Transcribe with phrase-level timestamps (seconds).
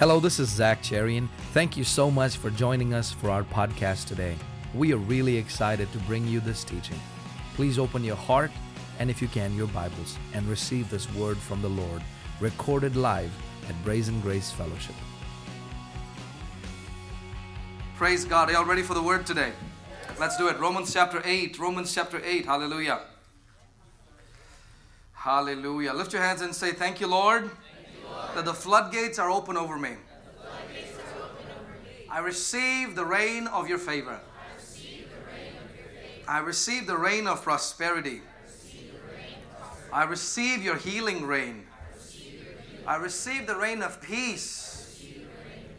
[0.00, 1.28] Hello, this is Zach Cherian.
[1.52, 4.34] Thank you so much for joining us for our podcast today.
[4.74, 6.98] We are really excited to bring you this teaching.
[7.54, 8.50] Please open your heart
[8.98, 12.00] and, if you can, your Bibles and receive this word from the Lord,
[12.40, 13.30] recorded live
[13.68, 14.94] at Brazen Grace Fellowship.
[17.96, 18.48] Praise God.
[18.48, 19.52] Are y'all ready for the word today?
[20.18, 20.58] Let's do it.
[20.58, 21.58] Romans chapter 8.
[21.58, 22.46] Romans chapter 8.
[22.46, 23.02] Hallelujah.
[25.12, 25.92] Hallelujah.
[25.92, 27.50] Lift your hands and say, Thank you, Lord,
[28.34, 29.90] that the floodgates are open over me.
[32.08, 34.20] I receive the rain of your favor.
[36.26, 38.22] I receive the rain of prosperity.
[39.92, 41.66] I receive your healing rain.
[42.86, 45.02] I receive the rain of peace.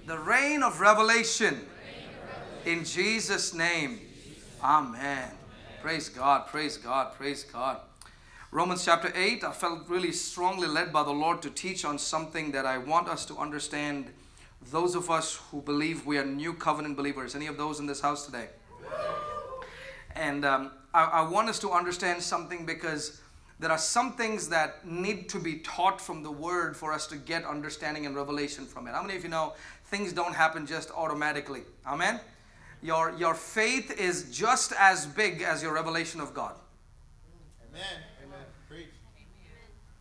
[0.08, 1.62] The rain of revelation.
[2.66, 4.00] In Jesus' name.
[4.64, 5.30] Amen.
[5.82, 7.80] Praise God, praise God, praise God.
[8.54, 12.52] Romans chapter 8, I felt really strongly led by the Lord to teach on something
[12.52, 14.08] that I want us to understand.
[14.72, 18.02] Those of us who believe we are new covenant believers, any of those in this
[18.02, 18.50] house today?
[20.18, 23.22] And um, I, I want us to understand something because
[23.58, 27.16] there are some things that need to be taught from the word for us to
[27.16, 28.92] get understanding and revelation from it.
[28.92, 29.54] How many of you know
[29.86, 31.62] things don't happen just automatically?
[31.88, 32.20] Amen?
[32.84, 36.56] Your, your faith is just as big as your revelation of God.
[37.70, 38.11] Amen.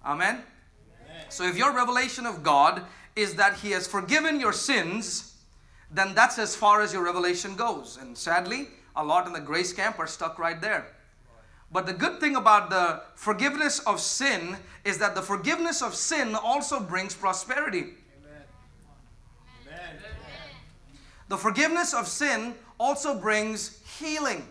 [0.04, 0.36] Amen.
[0.36, 1.24] Amen?
[1.28, 2.82] So if your revelation of God
[3.16, 5.36] is that He has forgiven your sins,
[5.90, 7.98] then that's as far as your revelation goes.
[8.00, 10.86] And sadly, a lot in the grace camp are stuck right there.
[11.72, 16.34] But the good thing about the forgiveness of sin is that the forgiveness of sin
[16.34, 17.78] also brings prosperity.
[17.78, 18.42] Amen.
[19.68, 19.98] Amen.
[21.28, 24.48] The forgiveness of sin also brings healing.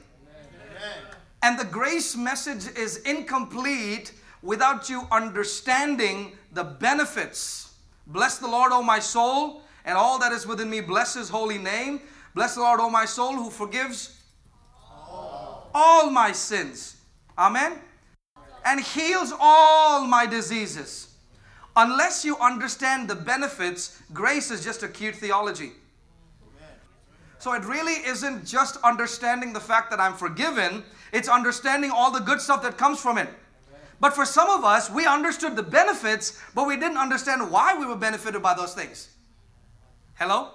[1.42, 7.74] And the grace message is incomplete without you understanding the benefits.
[8.08, 10.82] Bless the Lord, O my soul, and all that is within me.
[10.82, 12.02] Bless his holy name.
[12.34, 14.22] Bless the Lord, O my soul, who forgives
[15.74, 16.98] all my sins.
[17.38, 17.74] Amen.
[18.66, 21.16] And heals all my diseases.
[21.76, 25.72] Unless you understand the benefits, grace is just a cute theology.
[27.38, 30.84] So it really isn't just understanding the fact that I'm forgiven,
[31.14, 33.30] it's understanding all the good stuff that comes from it.
[34.00, 37.86] But for some of us, we understood the benefits, but we didn't understand why we
[37.86, 39.10] were benefited by those things.
[40.16, 40.52] Hello?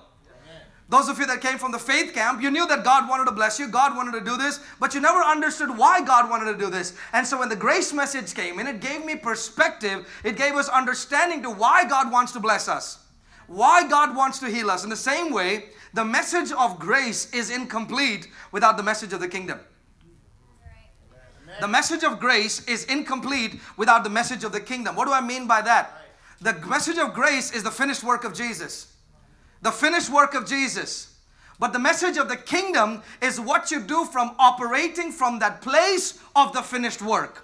[0.89, 3.33] Those of you that came from the faith camp, you knew that God wanted to
[3.33, 6.59] bless you, God wanted to do this, but you never understood why God wanted to
[6.59, 6.95] do this.
[7.15, 10.69] And so when the grace message came in, it gave me perspective, it gave us
[10.69, 12.99] understanding to why God wants to bless us,
[13.47, 14.85] why God wants to heal us.
[14.85, 19.29] In the same way, the message of grace is incomplete without the message of the
[19.29, 19.61] kingdom.
[21.61, 24.97] The message of grace is incomplete without the message of the kingdom.
[24.97, 26.03] What do I mean by that?
[26.41, 28.93] The message of grace is the finished work of Jesus.
[29.63, 31.15] The finished work of Jesus.
[31.59, 36.19] But the message of the kingdom is what you do from operating from that place
[36.35, 37.44] of the finished work.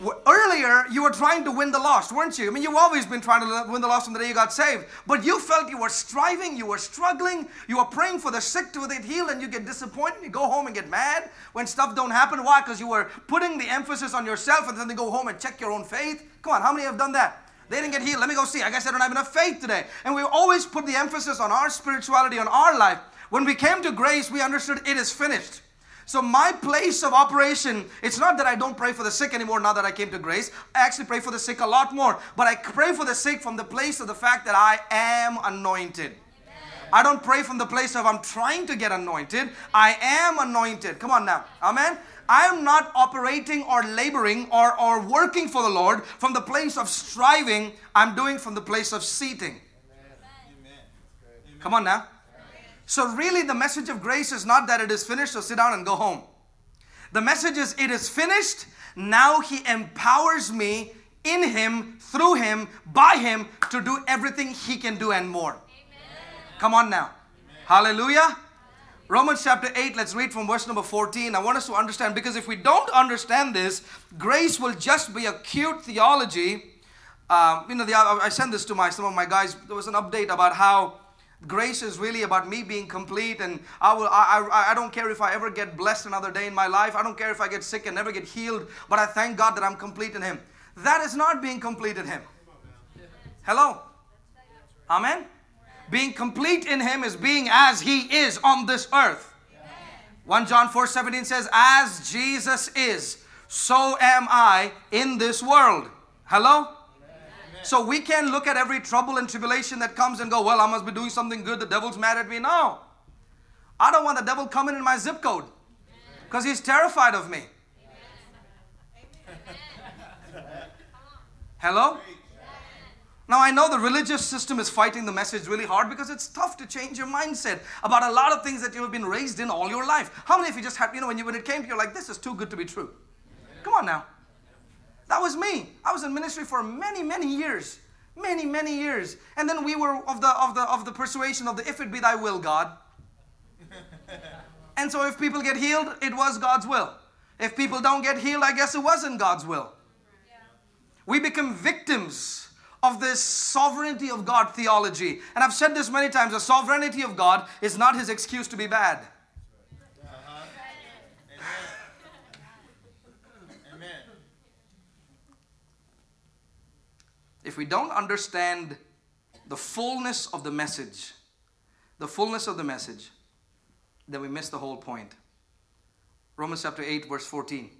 [0.00, 2.48] Earlier, you were trying to win the lost, weren't you?
[2.48, 4.52] I mean, you've always been trying to win the lost from the day you got
[4.52, 4.86] saved.
[5.06, 8.72] But you felt you were striving, you were struggling, you were praying for the sick
[8.72, 10.22] to get healed, and you get disappointed.
[10.22, 12.42] You go home and get mad when stuff don't happen.
[12.42, 12.62] Why?
[12.62, 15.60] Because you were putting the emphasis on yourself, and then they go home and check
[15.60, 16.24] your own faith.
[16.42, 17.48] Come on, how many have done that?
[17.68, 18.20] They didn't get healed.
[18.20, 18.62] Let me go see.
[18.62, 19.86] I guess I don't have enough faith today.
[20.04, 22.98] And we always put the emphasis on our spirituality, on our life.
[23.30, 25.62] When we came to grace, we understood it is finished.
[26.06, 29.60] So my place of operation, it's not that I don't pray for the sick anymore
[29.60, 30.50] now that I came to grace.
[30.74, 32.18] I actually pray for the sick a lot more.
[32.36, 35.38] But I pray for the sick from the place of the fact that I am
[35.44, 36.12] anointed.
[36.92, 39.50] I don't pray from the place of I'm trying to get anointed.
[39.72, 40.98] I am anointed.
[40.98, 41.44] Come on now.
[41.62, 41.96] Amen.
[42.28, 46.76] I am not operating or laboring or, or working for the Lord from the place
[46.76, 47.72] of striving.
[47.94, 49.60] I'm doing from the place of seating.
[51.60, 52.08] Come on now.
[52.86, 55.72] So, really, the message of grace is not that it is finished, so sit down
[55.72, 56.22] and go home.
[57.12, 58.66] The message is it is finished.
[58.96, 60.92] Now He empowers me
[61.24, 65.56] in Him, through Him, by Him to do everything He can do and more.
[66.58, 67.10] Come on now.
[67.66, 68.36] Hallelujah.
[69.08, 71.34] Romans chapter 8, let's read from verse number 14.
[71.34, 73.82] I want us to understand because if we don't understand this,
[74.16, 76.64] grace will just be a cute theology.
[77.28, 79.54] Um, you know, the, I I sent this to my some of my guys.
[79.66, 80.94] There was an update about how
[81.46, 84.06] grace is really about me being complete, and I will.
[84.06, 86.94] I, I, I don't care if I ever get blessed another day in my life.
[86.94, 88.68] I don't care if I get sick and never get healed.
[88.88, 90.38] But I thank God that I'm complete in Him.
[90.76, 92.22] That is not being complete in Him.
[93.42, 93.80] Hello.
[94.88, 95.26] Amen.
[95.90, 99.32] Being complete in Him is being as He is on this earth.
[100.24, 105.90] 1 John 4 17 says, As Jesus is, so am I in this world.
[106.24, 106.68] Hello?
[107.62, 110.70] So we can't look at every trouble and tribulation that comes and go, well, I
[110.70, 111.60] must be doing something good.
[111.60, 112.38] The devil's mad at me.
[112.38, 112.78] No.
[113.78, 115.44] I don't want the devil coming in my zip code
[116.24, 117.44] because he's terrified of me.
[121.58, 121.98] Hello?
[123.28, 126.56] Now, I know the religious system is fighting the message really hard because it's tough
[126.56, 129.48] to change your mindset about a lot of things that you have been raised in
[129.48, 130.10] all your life.
[130.26, 131.78] How many of you just had, you know, when, you, when it came to you,
[131.78, 132.90] like, this is too good to be true?
[133.62, 134.04] Come on now.
[135.12, 135.66] That was me.
[135.84, 137.78] I was in ministry for many, many years.
[138.16, 139.18] Many, many years.
[139.36, 141.92] And then we were of the, of the, of the persuasion of the if it
[141.92, 142.72] be thy will, God.
[144.74, 146.94] And so if people get healed, it was God's will.
[147.38, 149.70] If people don't get healed, I guess it wasn't God's will.
[151.04, 152.48] We become victims
[152.82, 155.20] of this sovereignty of God theology.
[155.34, 158.56] And I've said this many times the sovereignty of God is not his excuse to
[158.56, 159.00] be bad.
[160.02, 160.46] Uh-huh.
[161.34, 161.52] Amen.
[163.74, 164.12] Amen.
[167.44, 168.76] If we don't understand
[169.46, 171.12] the fullness of the message,
[171.98, 173.10] the fullness of the message,
[174.08, 175.12] then we miss the whole point.
[176.36, 177.70] Romans chapter 8, verse 14.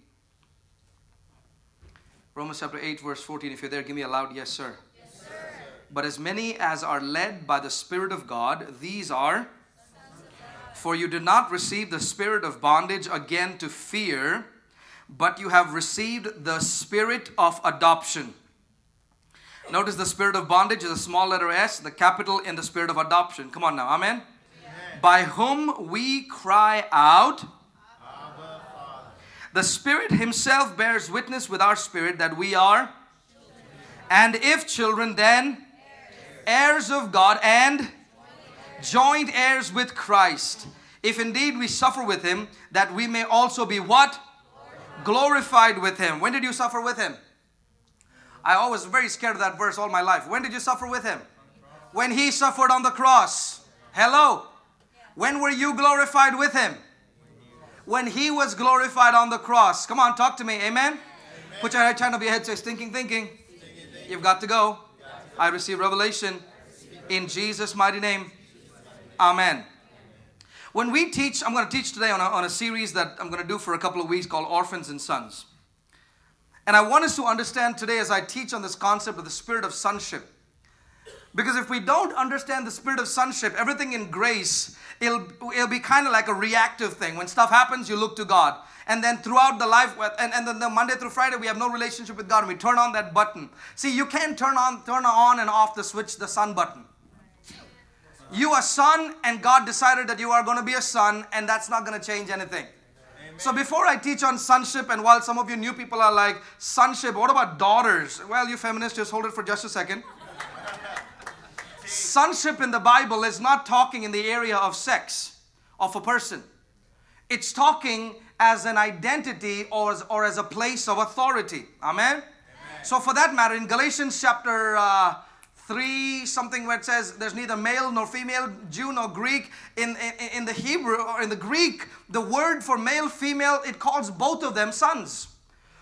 [2.35, 3.53] Romans chapter 8, verse 14.
[3.53, 4.76] If you're there, give me a loud yes, sir.
[4.97, 5.26] Yes, sir.
[5.91, 9.49] But as many as are led by the Spirit of God, these are.
[10.75, 14.47] For you did not receive the spirit of bondage again to fear,
[15.08, 18.35] but you have received the spirit of adoption.
[19.72, 22.90] Notice the spirit of bondage is a small letter S, the capital in the spirit
[22.90, 23.50] of adoption.
[23.50, 24.20] Come on now, amen?
[25.00, 27.42] By whom we cry out.
[29.54, 32.90] The Spirit Himself bears witness with our spirit that we are.
[34.10, 35.64] And if children, then
[36.46, 37.90] heirs of God and
[38.82, 40.66] joint heirs with Christ.
[41.02, 44.20] If indeed we suffer with Him, that we may also be what?
[45.02, 46.20] Glorified with Him.
[46.20, 47.16] When did you suffer with Him?
[48.44, 50.29] I always very scared of that verse all my life.
[50.29, 51.21] When did you suffer with Him?
[51.93, 53.65] When He suffered on the cross.
[53.93, 54.47] Hello.
[55.15, 56.75] When were you glorified with Him?
[57.85, 59.87] When He was glorified on the cross.
[59.87, 60.55] Come on, talk to me.
[60.55, 60.93] Amen.
[60.94, 60.99] Amen.
[61.61, 62.47] Put your right hand over your head.
[62.47, 63.29] Say, thinking, thinking.
[64.09, 64.79] You've got to go.
[65.39, 66.43] I receive revelation
[67.09, 68.31] in Jesus' mighty name.
[69.19, 69.65] Amen.
[70.73, 73.29] When we teach, I'm going to teach today on a, on a series that I'm
[73.29, 75.44] going to do for a couple of weeks called Orphans and Sons.
[76.67, 79.31] And I want us to understand today as I teach on this concept of the
[79.31, 80.29] spirit of sonship.
[81.35, 85.81] Because if we don't understand the spirit of sonship, everything in grace, it'll, it'll be
[85.81, 87.17] kind of like a reactive thing.
[87.17, 88.61] When stuff happens, you look to God.
[88.87, 91.70] And then throughout the life, and, and then the Monday through Friday, we have no
[91.70, 92.41] relationship with God.
[92.41, 93.49] And we turn on that button.
[93.76, 96.85] See, you can't turn on, turn on and off the switch, the son button.
[98.32, 101.49] You are son, and God decided that you are going to be a son, and
[101.49, 102.67] that's not going to change anything.
[103.38, 106.37] So before I teach on sonship, and while some of you new people are like,
[106.58, 108.20] sonship, what about daughters?
[108.29, 110.05] Well, you feminists, just hold it for just a second.
[111.84, 115.40] sonship in the Bible is not talking in the area of sex
[115.81, 116.43] of a person.
[117.29, 121.64] It's talking as an identity or as, or as a place of authority.
[121.82, 122.17] Amen?
[122.17, 122.25] Amen.
[122.84, 125.14] So for that matter, in Galatians chapter uh,
[125.69, 129.50] 3 something where it says there's neither male nor female jew nor greek.
[129.76, 133.79] In, in, in the hebrew or in the greek the word for male female it
[133.79, 135.29] calls both of them sons.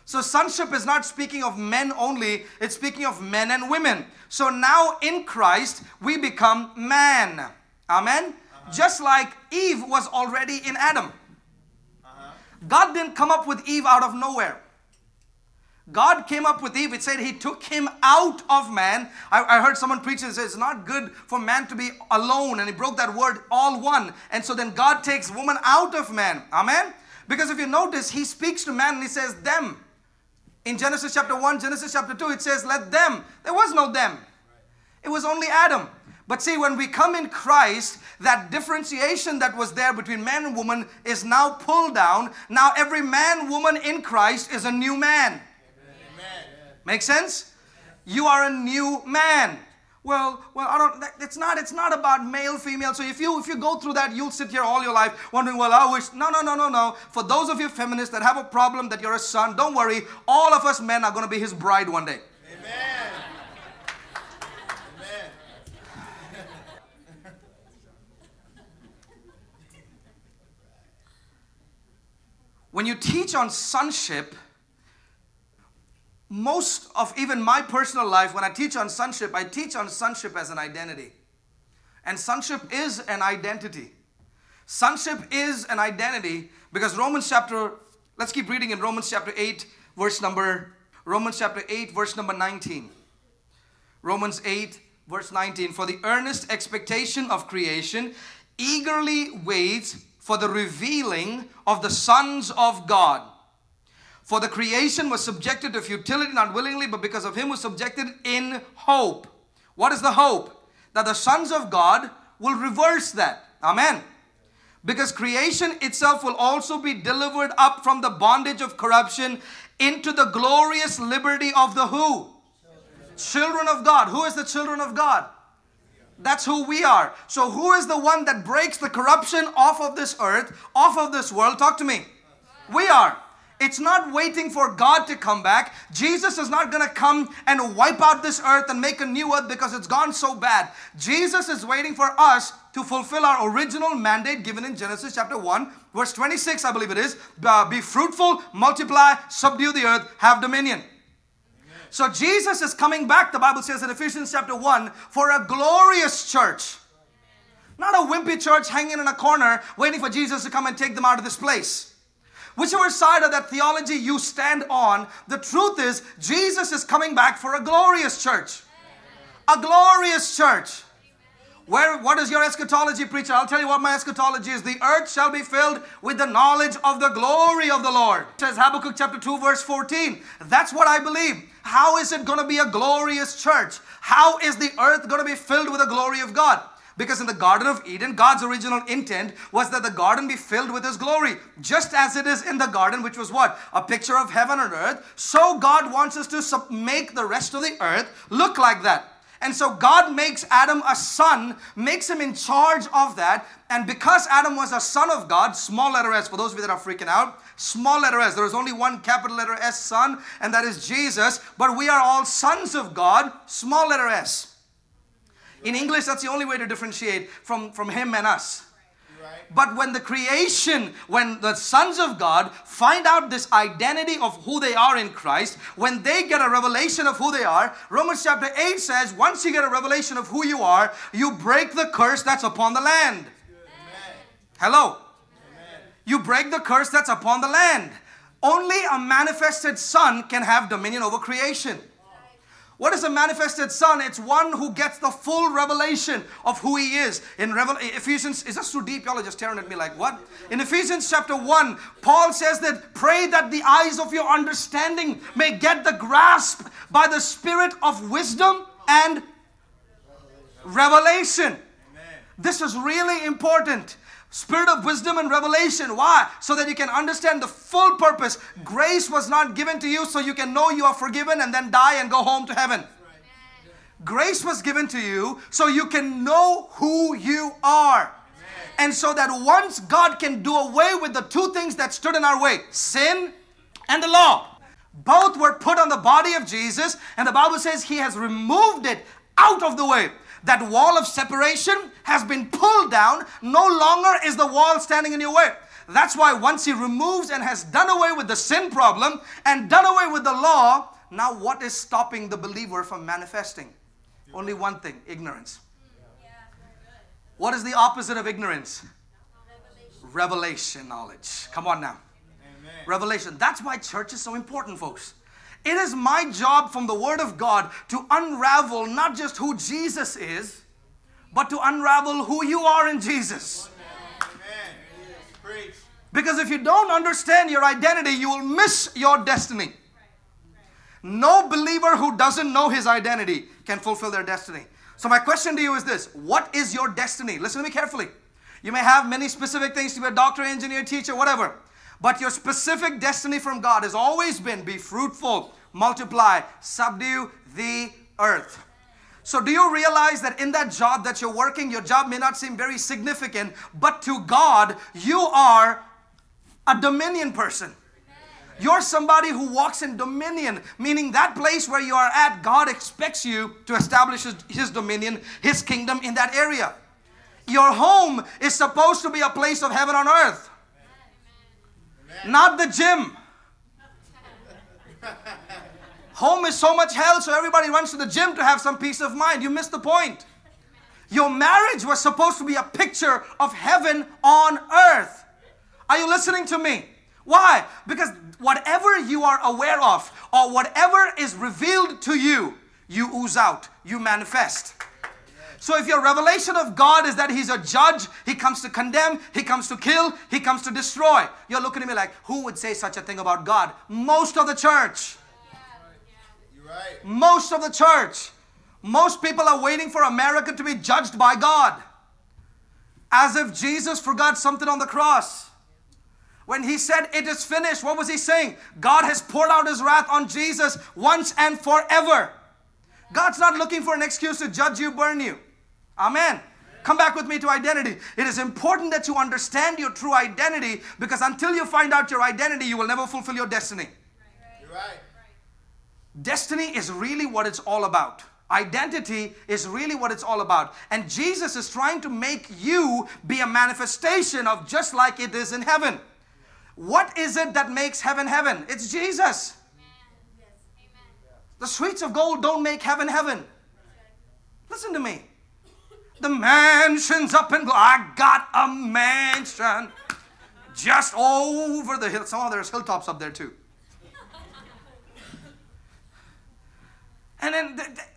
[0.05, 4.07] So sonship is not speaking of men only it's speaking of men and women.
[4.29, 7.51] So now in christ we become man.
[7.89, 8.35] Amen?
[8.35, 8.73] Uh-huh.
[8.73, 11.07] just like eve was already in adam.
[12.05, 12.33] Uh-huh.
[12.69, 14.61] god didn't come up with eve out of nowhere
[15.93, 16.93] God came up with Eve.
[16.93, 19.09] It said he took him out of man.
[19.31, 22.61] I, I heard someone preach and say it's not good for man to be alone.
[22.61, 24.15] And he broke that word, all one.
[24.31, 26.43] And so then God takes woman out of man.
[26.53, 26.93] Amen?
[27.29, 29.77] Because if you notice, he speaks to man and he says, them.
[30.65, 33.25] In Genesis chapter 1, Genesis chapter 2, it says, let them.
[33.45, 34.19] There was no them,
[35.03, 35.89] it was only Adam.
[36.29, 40.57] But see, when we come in Christ, that differentiation that was there between man and
[40.57, 42.31] woman is now pulled down.
[42.49, 45.41] Now every man, woman in Christ is a new man.
[46.91, 47.53] Make sense?
[48.05, 49.57] You are a new man.
[50.03, 51.05] Well, well, I don't.
[51.21, 51.57] It's not.
[51.57, 52.95] It's not about male, female.
[52.95, 55.57] So if you if you go through that, you'll sit here all your life wondering,
[55.57, 56.13] well, I wish.
[56.13, 56.97] No, no, no, no, no.
[57.13, 60.01] For those of you feminists that have a problem that you're a son, don't worry.
[60.27, 62.19] All of us men are going to be his bride one day.
[62.53, 63.13] Amen.
[64.97, 65.31] Amen.
[72.73, 74.35] When you teach on sonship
[76.31, 80.37] most of even my personal life, when I teach on sonship, I teach on sonship
[80.37, 81.13] as an identity.
[82.07, 83.91] And sonship is an identity.
[84.65, 87.73] Sonship is an identity because Romans chapter,
[88.17, 90.73] let's keep reading in Romans chapter 8, verse number,
[91.05, 92.91] Romans chapter 8, verse number 19.
[94.03, 95.73] Romans 8, verse 19.
[95.73, 98.15] For the earnest expectation of creation
[98.57, 103.23] eagerly waits for the revealing of the sons of God.
[104.31, 108.07] For the creation was subjected to futility, not willingly, but because of him who subjected
[108.23, 109.27] in hope.
[109.75, 110.69] What is the hope?
[110.93, 112.09] That the sons of God
[112.39, 113.47] will reverse that.
[113.61, 114.05] Amen.
[114.85, 119.41] Because creation itself will also be delivered up from the bondage of corruption
[119.81, 122.29] into the glorious liberty of the who?
[123.17, 124.11] Children of God.
[124.11, 125.25] Who is the children of God?
[126.21, 127.15] That's who we are.
[127.27, 131.11] So, who is the one that breaks the corruption off of this earth, off of
[131.11, 131.59] this world?
[131.59, 132.05] Talk to me.
[132.73, 133.19] We are.
[133.61, 135.75] It's not waiting for God to come back.
[135.93, 139.35] Jesus is not going to come and wipe out this earth and make a new
[139.35, 140.71] earth because it's gone so bad.
[140.99, 145.71] Jesus is waiting for us to fulfill our original mandate given in Genesis chapter 1,
[145.95, 147.19] verse 26, I believe it is.
[147.45, 150.83] Uh, be fruitful, multiply, subdue the earth, have dominion.
[151.91, 156.31] So Jesus is coming back, the Bible says in Ephesians chapter 1, for a glorious
[156.33, 156.77] church.
[157.79, 160.95] Not a wimpy church hanging in a corner waiting for Jesus to come and take
[160.95, 161.90] them out of this place.
[162.57, 167.39] Whichever side of that theology you stand on, the truth is Jesus is coming back
[167.39, 168.63] for a glorious church.
[169.49, 170.83] A glorious church.
[171.67, 173.33] Where what is your eschatology, preacher?
[173.33, 174.63] I'll tell you what my eschatology is.
[174.63, 178.23] The earth shall be filled with the knowledge of the glory of the Lord.
[178.35, 180.21] It says Habakkuk chapter 2, verse 14.
[180.47, 181.45] That's what I believe.
[181.63, 183.77] How is it going to be a glorious church?
[184.01, 186.61] How is the earth going to be filled with the glory of God?
[187.01, 190.71] Because in the Garden of Eden, God's original intent was that the garden be filled
[190.71, 191.37] with His glory.
[191.59, 193.59] Just as it is in the garden, which was what?
[193.73, 195.11] A picture of heaven and earth.
[195.17, 199.23] So God wants us to make the rest of the earth look like that.
[199.41, 203.47] And so God makes Adam a son, makes him in charge of that.
[203.71, 206.67] And because Adam was a son of God, small letter S, for those of you
[206.67, 210.19] that are freaking out, small letter S, there is only one capital letter S, son,
[210.43, 211.41] and that is Jesus.
[211.57, 214.50] But we are all sons of God, small letter S.
[215.65, 218.65] In English, that's the only way to differentiate from, from him and us.
[219.53, 224.61] But when the creation, when the sons of God find out this identity of who
[224.61, 228.49] they are in Christ, when they get a revelation of who they are, Romans chapter
[228.57, 232.23] 8 says, once you get a revelation of who you are, you break the curse
[232.23, 233.27] that's upon the land.
[234.59, 234.99] Hello?
[236.05, 237.91] You break the curse that's upon the land.
[238.43, 241.79] Only a manifested son can have dominion over creation.
[242.81, 244.01] What is a manifested son?
[244.01, 247.21] It's one who gets the full revelation of who he is.
[247.37, 249.05] In Revel- Ephesians, is this too deep?
[249.05, 250.19] Y'all are just staring at me like, what?
[250.51, 255.59] In Ephesians chapter 1, Paul says that pray that the eyes of your understanding may
[255.59, 259.25] get the grasp by the spirit of wisdom and
[260.65, 261.59] revelation.
[262.39, 263.99] This is really important.
[264.31, 265.97] Spirit of wisdom and revelation.
[265.97, 266.29] Why?
[266.41, 268.39] So that you can understand the full purpose.
[268.63, 271.71] Grace was not given to you so you can know you are forgiven and then
[271.71, 272.85] die and go home to heaven.
[274.05, 278.15] Grace was given to you so you can know who you are.
[278.79, 282.25] And so that once God can do away with the two things that stood in
[282.25, 283.33] our way sin
[283.89, 284.47] and the law.
[284.95, 288.87] Both were put on the body of Jesus, and the Bible says He has removed
[288.87, 289.05] it
[289.39, 290.11] out of the way.
[290.45, 293.25] That wall of separation has been pulled down.
[293.43, 295.53] No longer is the wall standing in your way.
[295.89, 299.85] That's why once He removes and has done away with the sin problem and done
[299.85, 303.73] away with the law, now what is stopping the believer from manifesting?
[304.33, 305.61] Only one thing ignorance.
[307.37, 308.85] What is the opposite of ignorance?
[310.13, 311.49] Revelation knowledge.
[311.53, 311.99] Come on now.
[312.87, 313.37] Revelation.
[313.39, 315.15] That's why church is so important, folks.
[315.65, 320.17] It is my job from the Word of God to unravel not just who Jesus
[320.17, 320.63] is,
[321.35, 323.69] but to unravel who you are in Jesus.
[326.13, 329.75] Because if you don't understand your identity, you will miss your destiny.
[331.03, 334.65] No believer who doesn't know his identity can fulfill their destiny.
[334.97, 337.39] So, my question to you is this What is your destiny?
[337.39, 338.09] Listen to me carefully.
[338.63, 341.55] You may have many specific things to be a doctor, engineer, teacher, whatever.
[342.01, 348.65] But your specific destiny from God has always been be fruitful, multiply, subdue the earth.
[349.23, 352.37] So, do you realize that in that job that you're working, your job may not
[352.37, 355.85] seem very significant, but to God, you are
[356.67, 357.75] a dominion person.
[358.59, 363.25] You're somebody who walks in dominion, meaning that place where you are at, God expects
[363.25, 366.75] you to establish His, his, dominion, His kingdom in that area.
[367.47, 370.50] Your home is supposed to be a place of heaven on earth.
[372.27, 373.17] Not the gym.
[376.15, 379.01] Home is so much hell, so everybody runs to the gym to have some peace
[379.01, 379.43] of mind.
[379.43, 380.27] You missed the point.
[381.11, 385.25] Your marriage was supposed to be a picture of heaven on earth.
[385.89, 386.85] Are you listening to me?
[387.25, 387.65] Why?
[387.87, 392.55] Because whatever you are aware of or whatever is revealed to you,
[392.89, 394.75] you ooze out, you manifest.
[395.61, 399.21] So if your revelation of God is that He's a judge, He comes to condemn,
[399.35, 402.57] He comes to kill, He comes to destroy, you're looking at me like, who would
[402.57, 403.73] say such a thing about God?
[403.87, 405.17] Most of the church.
[406.67, 407.05] Right.
[407.05, 408.31] Most of the church.
[408.81, 411.83] Most people are waiting for America to be judged by God.
[413.13, 415.51] As if Jesus forgot something on the cross.
[416.47, 418.57] When he said, It is finished, what was he saying?
[418.81, 422.33] God has poured out his wrath on Jesus once and forever.
[423.13, 425.39] God's not looking for an excuse to judge you, burn you.
[426.01, 426.41] Amen.
[426.83, 427.97] Come back with me to identity.
[428.17, 432.23] It is important that you understand your true identity because until you find out your
[432.23, 433.89] identity, you will never fulfill your destiny.
[434.61, 434.99] You're right.
[436.23, 438.23] Destiny is really what it's all about.
[438.51, 440.75] Identity is really what it's all about.
[440.91, 445.53] And Jesus is trying to make you be a manifestation of just like it is
[445.53, 446.01] in heaven.
[446.75, 448.65] What is it that makes heaven heaven?
[448.69, 449.57] It's Jesus.
[451.59, 453.45] The streets of gold don't make heaven heaven.
[454.71, 455.30] Listen to me.
[456.21, 459.91] The mansions up in, I got a mansion
[460.77, 462.27] just over the hill.
[462.27, 463.53] Some of there's hilltops up there too.
[467.43, 468.09] And then, th- th-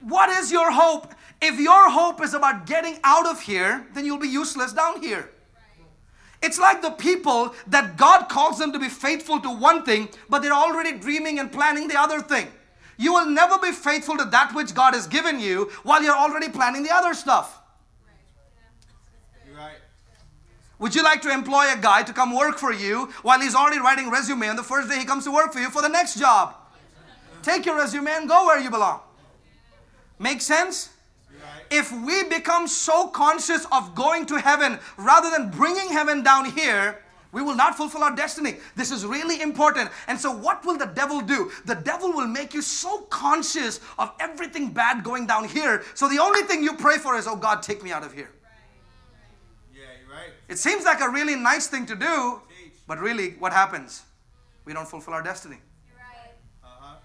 [0.00, 1.14] what is your hope?
[1.40, 5.30] If your hope is about getting out of here, then you'll be useless down here.
[6.42, 10.42] It's like the people that God calls them to be faithful to one thing, but
[10.42, 12.48] they're already dreaming and planning the other thing.
[12.96, 16.48] You will never be faithful to that which God has given you while you're already
[16.48, 17.60] planning the other stuff.
[19.56, 19.76] Right.
[20.78, 23.78] Would you like to employ a guy to come work for you while he's already
[23.78, 26.18] writing resume on the first day he comes to work for you for the next
[26.18, 26.54] job?
[27.42, 29.00] Take your resume and go where you belong.
[30.18, 30.90] Make sense?
[31.70, 37.01] If we become so conscious of going to heaven rather than bringing heaven down here,
[37.32, 38.56] we will not fulfill our destiny.
[38.76, 39.90] This is really important.
[40.06, 41.50] And so, what will the devil do?
[41.64, 45.82] The devil will make you so conscious of everything bad going down here.
[45.94, 48.30] So, the only thing you pray for is, oh God, take me out of here.
[49.74, 50.30] Yeah, you're right.
[50.48, 52.74] It seems like a really nice thing to do, Teach.
[52.86, 54.02] but really, what happens?
[54.66, 55.56] We don't fulfill our destiny.
[56.62, 56.96] Uh-huh.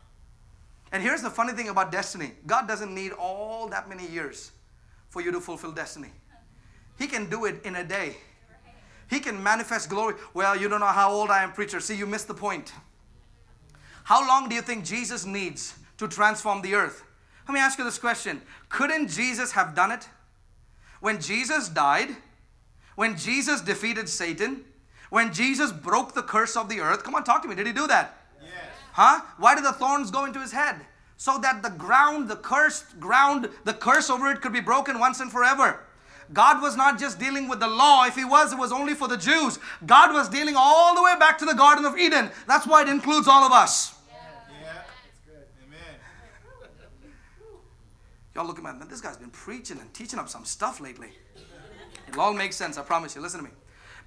[0.91, 4.52] And here's the funny thing about destiny God doesn't need all that many years
[5.08, 6.12] for you to fulfill destiny.
[6.99, 8.17] He can do it in a day.
[9.10, 10.15] He can manifest glory.
[10.34, 11.80] Well, you don't know how old I am, preacher.
[11.80, 12.74] See, you missed the point.
[14.04, 17.04] How long do you think Jesus needs to transform the earth?
[17.48, 20.08] Let me ask you this question Couldn't Jesus have done it?
[21.00, 22.10] When Jesus died,
[22.96, 24.65] when Jesus defeated Satan,
[25.10, 27.56] when Jesus broke the curse of the earth, come on, talk to me.
[27.56, 28.17] Did he do that?
[28.41, 28.52] Yes.
[28.93, 29.22] Huh?
[29.38, 30.82] Why did the thorns go into his head?
[31.15, 35.20] So that the ground, the cursed ground, the curse over it could be broken once
[35.20, 35.80] and forever.
[36.34, 38.06] God was not just dealing with the law.
[38.06, 39.60] If He was, it was only for the Jews.
[39.86, 42.30] God was dealing all the way back to the Garden of Eden.
[42.48, 43.96] That's why it includes all of us.
[44.62, 44.84] Yeah.
[45.66, 45.80] Amen.
[48.36, 51.10] Y'all look at me, man, this guy's been preaching and teaching up some stuff lately.
[52.08, 53.22] It'll all make sense, I promise you.
[53.22, 53.52] Listen to me.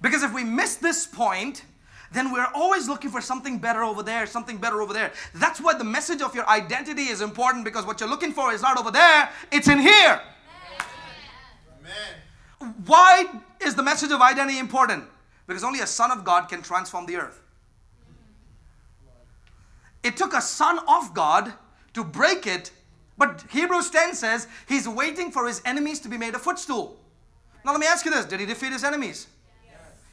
[0.01, 1.63] Because if we miss this point,
[2.11, 5.11] then we're always looking for something better over there, something better over there.
[5.35, 8.61] That's why the message of your identity is important because what you're looking for is
[8.61, 10.21] not over there, it's in here.
[12.61, 12.75] Amen.
[12.85, 13.25] Why
[13.59, 15.05] is the message of identity important?
[15.47, 17.41] Because only a son of God can transform the earth.
[20.03, 21.53] It took a son of God
[21.93, 22.71] to break it,
[23.17, 26.97] but Hebrews 10 says he's waiting for his enemies to be made a footstool.
[27.63, 29.27] Now, let me ask you this Did he defeat his enemies?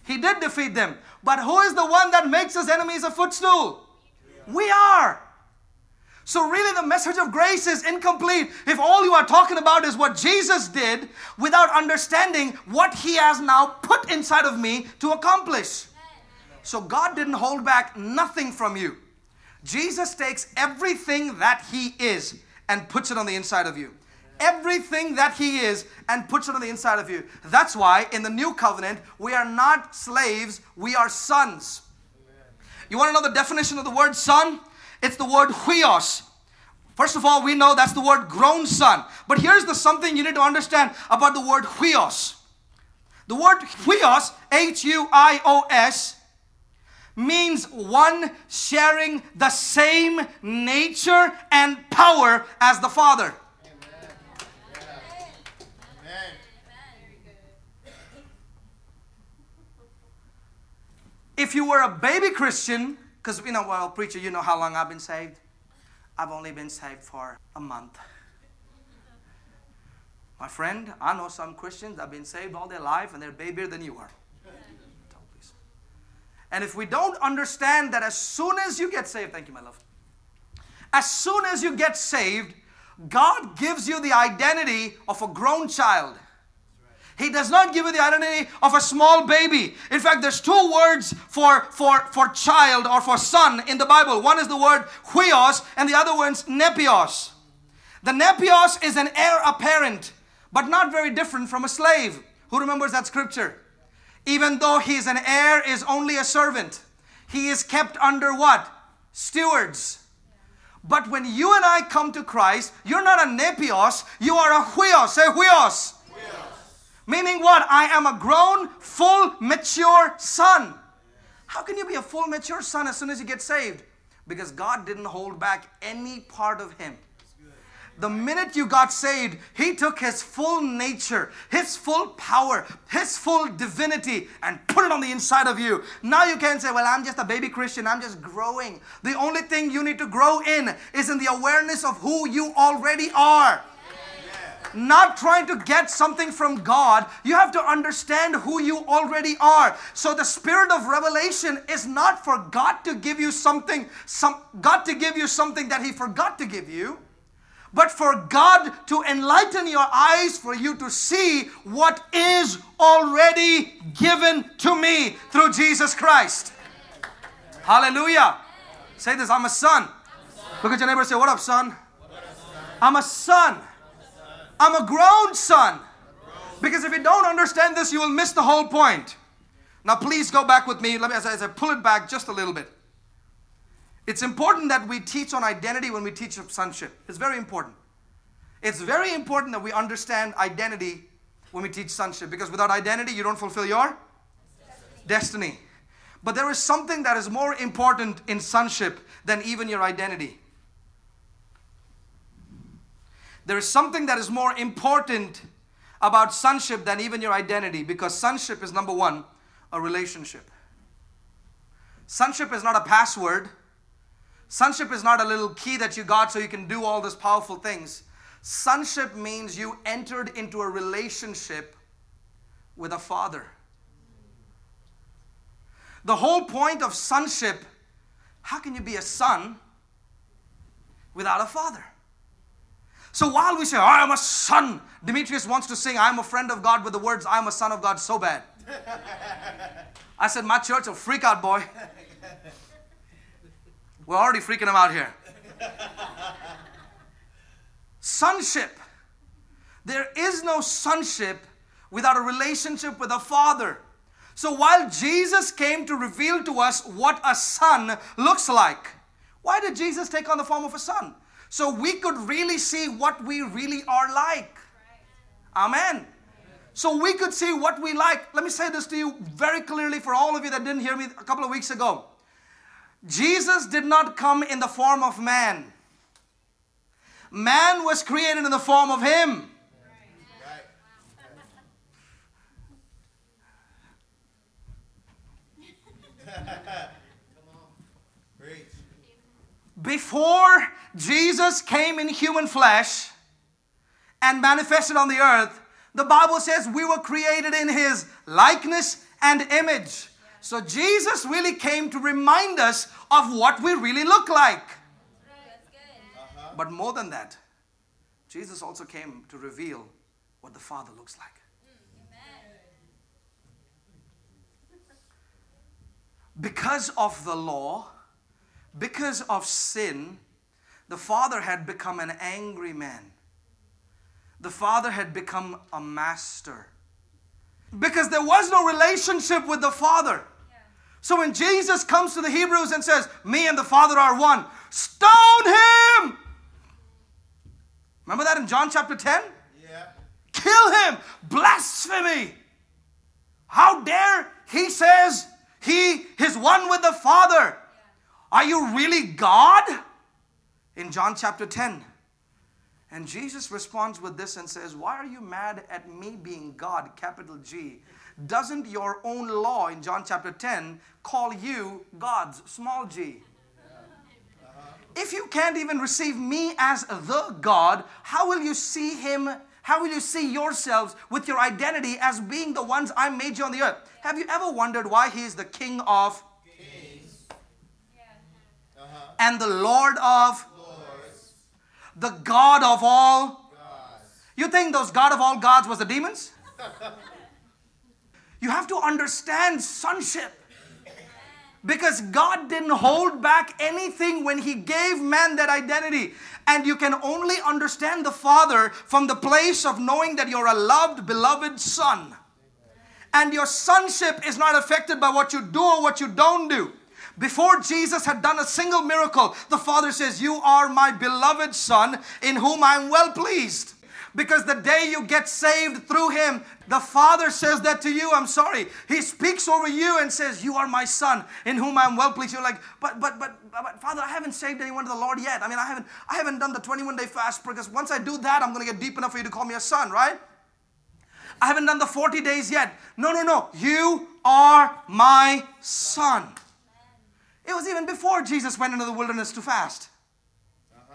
[0.07, 0.97] He did defeat them.
[1.23, 3.87] But who is the one that makes his enemies a footstool?
[4.47, 5.23] We are.
[6.25, 9.97] So, really, the message of grace is incomplete if all you are talking about is
[9.97, 15.87] what Jesus did without understanding what he has now put inside of me to accomplish.
[16.63, 18.97] So, God didn't hold back nothing from you.
[19.65, 23.95] Jesus takes everything that he is and puts it on the inside of you.
[24.41, 27.25] Everything that he is and puts it on the inside of you.
[27.47, 31.83] That's why in the new covenant, we are not slaves, we are sons.
[32.89, 34.61] You want to know the definition of the word son?
[35.03, 36.28] It's the word huios.
[36.99, 39.05] First of all, we know that's the word grown son.
[39.29, 42.35] But here's the something you need to understand about the word huios.
[43.29, 46.17] The word huios, H U I O S,
[47.15, 53.33] means one sharing the same nature and power as the Father.
[61.37, 64.75] If you were a baby Christian, because you know, well, preacher, you know how long
[64.75, 65.39] I've been saved?
[66.19, 67.97] I've only been saved for a month.
[70.41, 73.33] My friend, I know some Christians that have been saved all their life and they're
[73.33, 74.11] babier than you are.
[76.51, 79.61] And if we don't understand that as soon as you get saved, thank you, my
[79.61, 79.79] love.
[80.93, 82.55] As soon as you get saved,
[83.09, 86.17] God gives you the identity of a grown child.
[87.19, 89.75] He does not give you the identity of a small baby.
[89.91, 94.23] In fact, there's two words for, for, for child or for son in the Bible.
[94.23, 97.31] One is the word huios and the other one's nepios.
[98.05, 100.13] The nepios is an heir apparent,
[100.53, 102.23] but not very different from a slave.
[102.51, 103.61] Who remembers that scripture?
[104.25, 106.81] Even though he is an heir, is only a servant.
[107.29, 108.71] He is kept under what?
[109.13, 110.05] Stewards.
[110.85, 114.65] But when you and I come to Christ, you're not a nepios, you are a
[114.65, 115.09] huios.
[115.09, 115.95] Say huios.
[117.09, 117.67] Meaning what?
[117.71, 120.75] I am a grown, full, mature son.
[121.47, 123.83] How can you be a full, mature son as soon as you get saved?
[124.29, 126.99] Because God didn't hold back any part of him.
[127.99, 133.49] The minute you got saved, He took His full nature, His full power, His full
[133.49, 135.83] divinity, and put it on the inside of you.
[136.03, 138.81] Now you can't say, Well, I'm just a baby Christian, I'm just growing.
[139.03, 142.53] The only thing you need to grow in is in the awareness of who you
[142.55, 143.65] already are
[144.75, 147.07] not trying to get something from God.
[147.25, 149.77] You have to understand who you already are.
[149.95, 154.85] So the spirit of revelation is not for God to give you something, some God
[154.85, 156.99] to give you something that He forgot to give you,
[157.73, 164.45] but for God to enlighten your eyes for you to see what is already given
[164.59, 166.53] to me through Jesus Christ.
[167.63, 168.39] Hallelujah.
[168.97, 169.89] Say this, I'm a son.
[170.63, 171.77] Look at your neighbor say, What up, son?
[172.81, 173.59] I'm a son.
[174.61, 175.81] I'm a grown son.
[176.61, 179.17] Because if you don't understand this, you will miss the whole point.
[179.85, 180.99] Now, please go back with me.
[180.99, 182.69] Let me, as I, as I pull it back just a little bit.
[184.07, 186.93] It's important that we teach on identity when we teach sonship.
[187.09, 187.75] It's very important.
[188.63, 191.05] It's very important that we understand identity
[191.53, 193.97] when we teach sonship because without identity, you don't fulfill your
[195.07, 195.07] destiny.
[195.07, 195.59] destiny.
[196.25, 200.39] But there is something that is more important in sonship than even your identity.
[203.49, 205.41] There is something that is more important
[206.03, 209.25] about sonship than even your identity because sonship is number one,
[209.73, 210.51] a relationship.
[212.07, 213.49] Sonship is not a password.
[214.49, 217.15] Sonship is not a little key that you got so you can do all these
[217.15, 218.03] powerful things.
[218.43, 221.75] Sonship means you entered into a relationship
[222.77, 223.47] with a father.
[226.05, 227.65] The whole point of sonship
[228.43, 229.57] how can you be a son
[231.15, 231.83] without a father?
[233.19, 236.23] So while we say, I am a son, Demetrius wants to sing, I am a
[236.23, 238.45] friend of God with the words, I am a son of God so bad.
[240.21, 241.65] I said, My church will freak out, boy.
[244.07, 245.13] We're already freaking them out here.
[247.99, 248.79] sonship.
[249.85, 251.39] There is no sonship
[251.91, 253.81] without a relationship with a father.
[254.37, 258.91] So while Jesus came to reveal to us what a son looks like,
[259.43, 261.17] why did Jesus take on the form of a son?
[261.51, 264.57] So we could really see what we really are like.
[265.57, 266.07] Amen.
[266.75, 268.33] So we could see what we like.
[268.35, 270.97] Let me say this to you very clearly for all of you that didn't hear
[270.97, 272.05] me a couple of weeks ago.
[273.07, 275.73] Jesus did not come in the form of man.
[277.31, 279.51] Man was created in the form of him.
[289.83, 293.11] Before Jesus came in human flesh
[294.23, 295.61] and manifested on the earth,
[295.95, 300.09] the Bible says we were created in his likeness and image.
[300.41, 304.63] So Jesus really came to remind us of what we really look like.
[306.57, 307.37] But more than that,
[308.29, 309.87] Jesus also came to reveal
[310.41, 311.29] what the Father looks like.
[316.41, 317.89] Because of the law,
[318.79, 320.19] because of sin,
[320.89, 323.13] the father had become an angry man.
[324.41, 326.69] The father had become a master.
[327.79, 330.25] Because there was no relationship with the father.
[331.01, 334.45] So when Jesus comes to the Hebrews and says, Me and the Father are one,
[334.71, 336.19] stone him!
[338.05, 339.23] Remember that in John chapter 10?
[339.63, 339.87] Yeah.
[340.33, 340.99] Kill him!
[341.23, 342.35] Blasphemy!
[343.47, 345.27] How dare he says
[345.61, 347.57] he is one with the Father?
[348.33, 349.65] Are you really God?
[350.79, 351.85] In John chapter 10.
[352.93, 356.91] And Jesus responds with this and says, Why are you mad at me being God,
[356.95, 357.81] capital G?
[358.29, 363.19] Doesn't your own law in John chapter 10 call you God's small g?
[364.95, 369.29] If you can't even receive me as the God, how will you see Him?
[369.63, 373.45] How will you see yourselves with your identity as being the ones I made you
[373.45, 373.91] on the earth?
[374.03, 376.23] Have you ever wondered why He is the King of
[379.19, 380.47] and the Lord of
[381.99, 383.53] the God of all.
[384.37, 386.33] You think those God of all gods was the demons?
[388.41, 390.33] You have to understand sonship.
[391.65, 396.13] Because God didn't hold back anything when He gave man that identity.
[396.47, 400.55] And you can only understand the Father from the place of knowing that you're a
[400.55, 402.15] loved, beloved Son.
[403.13, 406.73] And your sonship is not affected by what you do or what you don't do.
[407.19, 411.99] Before Jesus had done a single miracle, the Father says, You are my beloved Son
[412.23, 413.75] in whom I'm well pleased.
[414.15, 418.11] Because the day you get saved through Him, the Father says that to you.
[418.13, 418.67] I'm sorry.
[418.89, 422.33] He speaks over you and says, You are my Son in whom I'm well pleased.
[422.33, 425.43] You're like, but, but, but, but, Father, I haven't saved anyone to the Lord yet.
[425.43, 428.19] I mean, I haven't, I haven't done the 21 day fast because once I do
[428.19, 430.19] that, I'm going to get deep enough for you to call me a son, right?
[431.41, 432.79] I haven't done the 40 days yet.
[432.97, 433.49] No, no, no.
[433.55, 436.33] You are my son.
[437.49, 439.89] It was even before Jesus went into the wilderness to fast.
[440.77, 440.95] Uh-huh.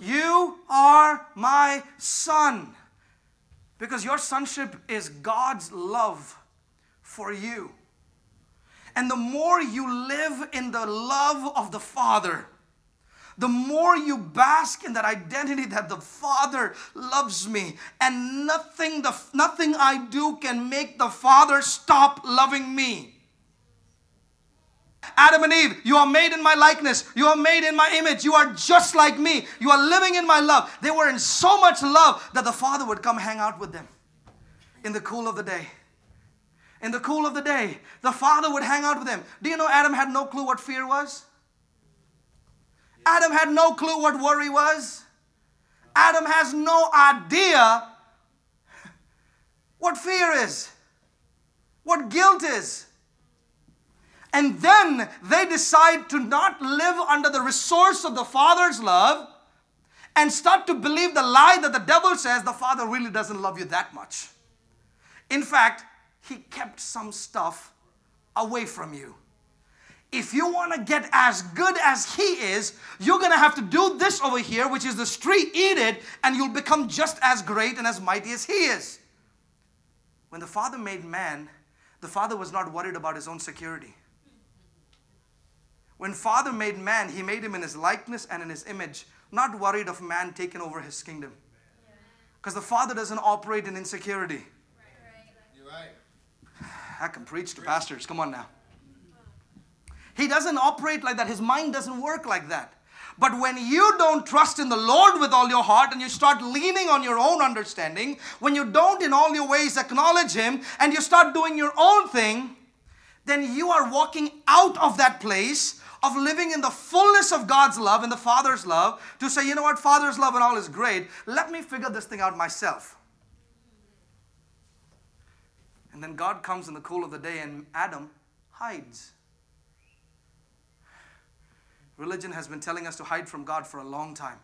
[0.00, 2.74] You are my son.
[3.76, 6.38] Because your sonship is God's love
[7.02, 7.72] for you.
[8.96, 12.46] And the more you live in the love of the Father,
[13.40, 19.18] the more you bask in that identity that the Father loves me, and nothing, the,
[19.32, 23.14] nothing I do can make the Father stop loving me.
[25.16, 27.04] Adam and Eve, you are made in my likeness.
[27.16, 28.24] You are made in my image.
[28.24, 29.46] You are just like me.
[29.58, 30.70] You are living in my love.
[30.82, 33.88] They were in so much love that the Father would come hang out with them
[34.84, 35.66] in the cool of the day.
[36.82, 39.24] In the cool of the day, the Father would hang out with them.
[39.40, 41.24] Do you know Adam had no clue what fear was?
[43.06, 45.02] Adam had no clue what worry was.
[45.94, 47.88] Adam has no idea
[49.78, 50.70] what fear is,
[51.84, 52.86] what guilt is.
[54.32, 59.28] And then they decide to not live under the resource of the Father's love
[60.14, 63.58] and start to believe the lie that the devil says the Father really doesn't love
[63.58, 64.28] you that much.
[65.30, 65.84] In fact,
[66.28, 67.72] he kept some stuff
[68.36, 69.14] away from you.
[70.12, 73.62] If you want to get as good as he is, you're going to have to
[73.62, 77.42] do this over here, which is the street, eat it, and you'll become just as
[77.42, 78.98] great and as mighty as he is.
[80.30, 81.48] When the Father made man,
[82.00, 83.94] the Father was not worried about his own security.
[85.98, 89.60] When Father made man, he made him in his likeness and in his image, not
[89.60, 91.32] worried of man taking over his kingdom.
[92.40, 94.46] Because the Father doesn't operate in insecurity.
[95.54, 95.90] You're right.
[97.00, 98.06] I can preach to pastors.
[98.06, 98.46] Come on now.
[100.20, 101.28] He doesn't operate like that.
[101.28, 102.74] His mind doesn't work like that.
[103.18, 106.42] But when you don't trust in the Lord with all your heart and you start
[106.42, 110.92] leaning on your own understanding, when you don't in all your ways acknowledge Him and
[110.92, 112.56] you start doing your own thing,
[113.24, 117.78] then you are walking out of that place of living in the fullness of God's
[117.78, 120.68] love and the Father's love to say, you know what, Father's love and all is
[120.68, 121.08] great.
[121.26, 122.96] Let me figure this thing out myself.
[125.92, 128.10] And then God comes in the cool of the day and Adam
[128.50, 129.12] hides.
[132.00, 134.38] Religion has been telling us to hide from God for a long time.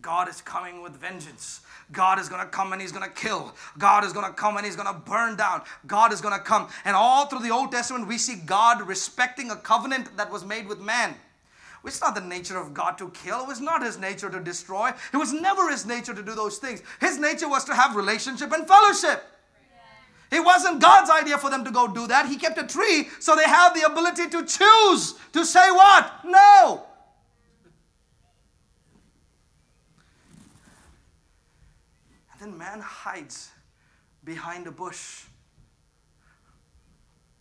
[0.00, 1.60] God is coming with vengeance.
[1.92, 3.54] God is going to come and He's going to kill.
[3.76, 5.62] God is going to come and He's going to burn down.
[5.86, 6.68] God is going to come.
[6.86, 10.66] And all through the Old Testament, we see God respecting a covenant that was made
[10.66, 11.14] with man.
[11.84, 13.42] It's not the nature of God to kill.
[13.42, 14.90] It was not His nature to destroy.
[15.12, 16.82] It was never His nature to do those things.
[17.02, 19.24] His nature was to have relationship and fellowship.
[20.30, 22.26] It wasn't God's idea for them to go do that.
[22.26, 26.20] He kept a tree so they have the ability to choose to say what?
[26.24, 26.84] No.
[32.32, 33.50] And then man hides
[34.22, 35.24] behind a bush.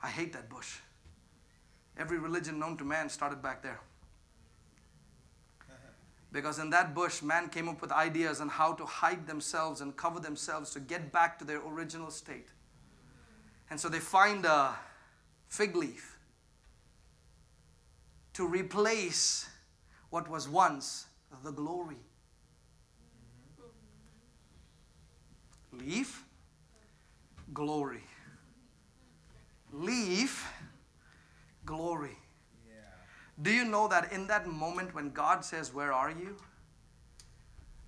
[0.02, 0.78] I hate that bush.
[1.98, 3.82] Every religion known to man started back there.
[6.32, 9.96] Because in that bush, man came up with ideas on how to hide themselves and
[9.96, 12.50] cover themselves to get back to their original state.
[13.70, 14.76] And so they find a
[15.50, 16.18] fig leaf
[18.34, 19.50] to replace
[20.10, 21.06] what was once
[21.44, 21.98] the glory.
[25.74, 26.24] Leaf,
[27.54, 28.04] glory.
[29.72, 30.52] Leaf,
[31.66, 32.18] glory.
[33.42, 36.38] Do you know that in that moment when God says, Where are you?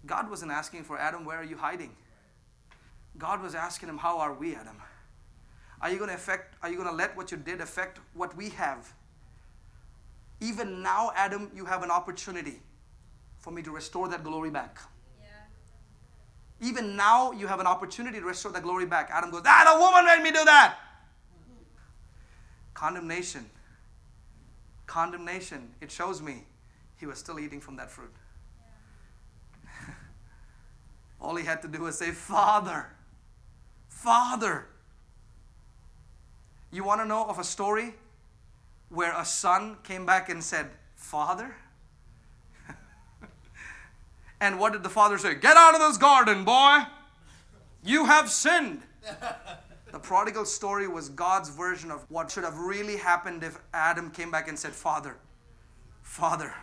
[0.06, 1.96] God wasn't asking for Adam, Where are you hiding?
[3.18, 4.78] God was asking him, How are we, Adam?
[5.82, 8.36] Are you going to affect, are you going to let what you did affect what
[8.36, 8.94] we have?
[10.42, 12.62] Even now, Adam, you have an opportunity
[13.38, 14.80] for me to restore that glory back.
[16.62, 19.10] Even now, you have an opportunity to restore that glory back.
[19.14, 20.78] Adam goes, Ah, the woman made me do that.
[22.74, 23.46] Condemnation.
[24.86, 25.70] Condemnation.
[25.80, 26.44] It shows me
[26.98, 28.14] he was still eating from that fruit.
[31.22, 32.88] All he had to do was say, Father,
[33.88, 34.69] Father.
[36.72, 37.94] You want to know of a story
[38.90, 41.56] where a son came back and said, Father?
[44.42, 45.36] and what did the father say?
[45.36, 46.80] Get out of this garden, boy!
[47.84, 48.82] You have sinned.
[49.92, 54.30] The prodigal story was God's version of what should have really happened if Adam came
[54.30, 55.16] back and said, Father,
[56.04, 56.54] Father,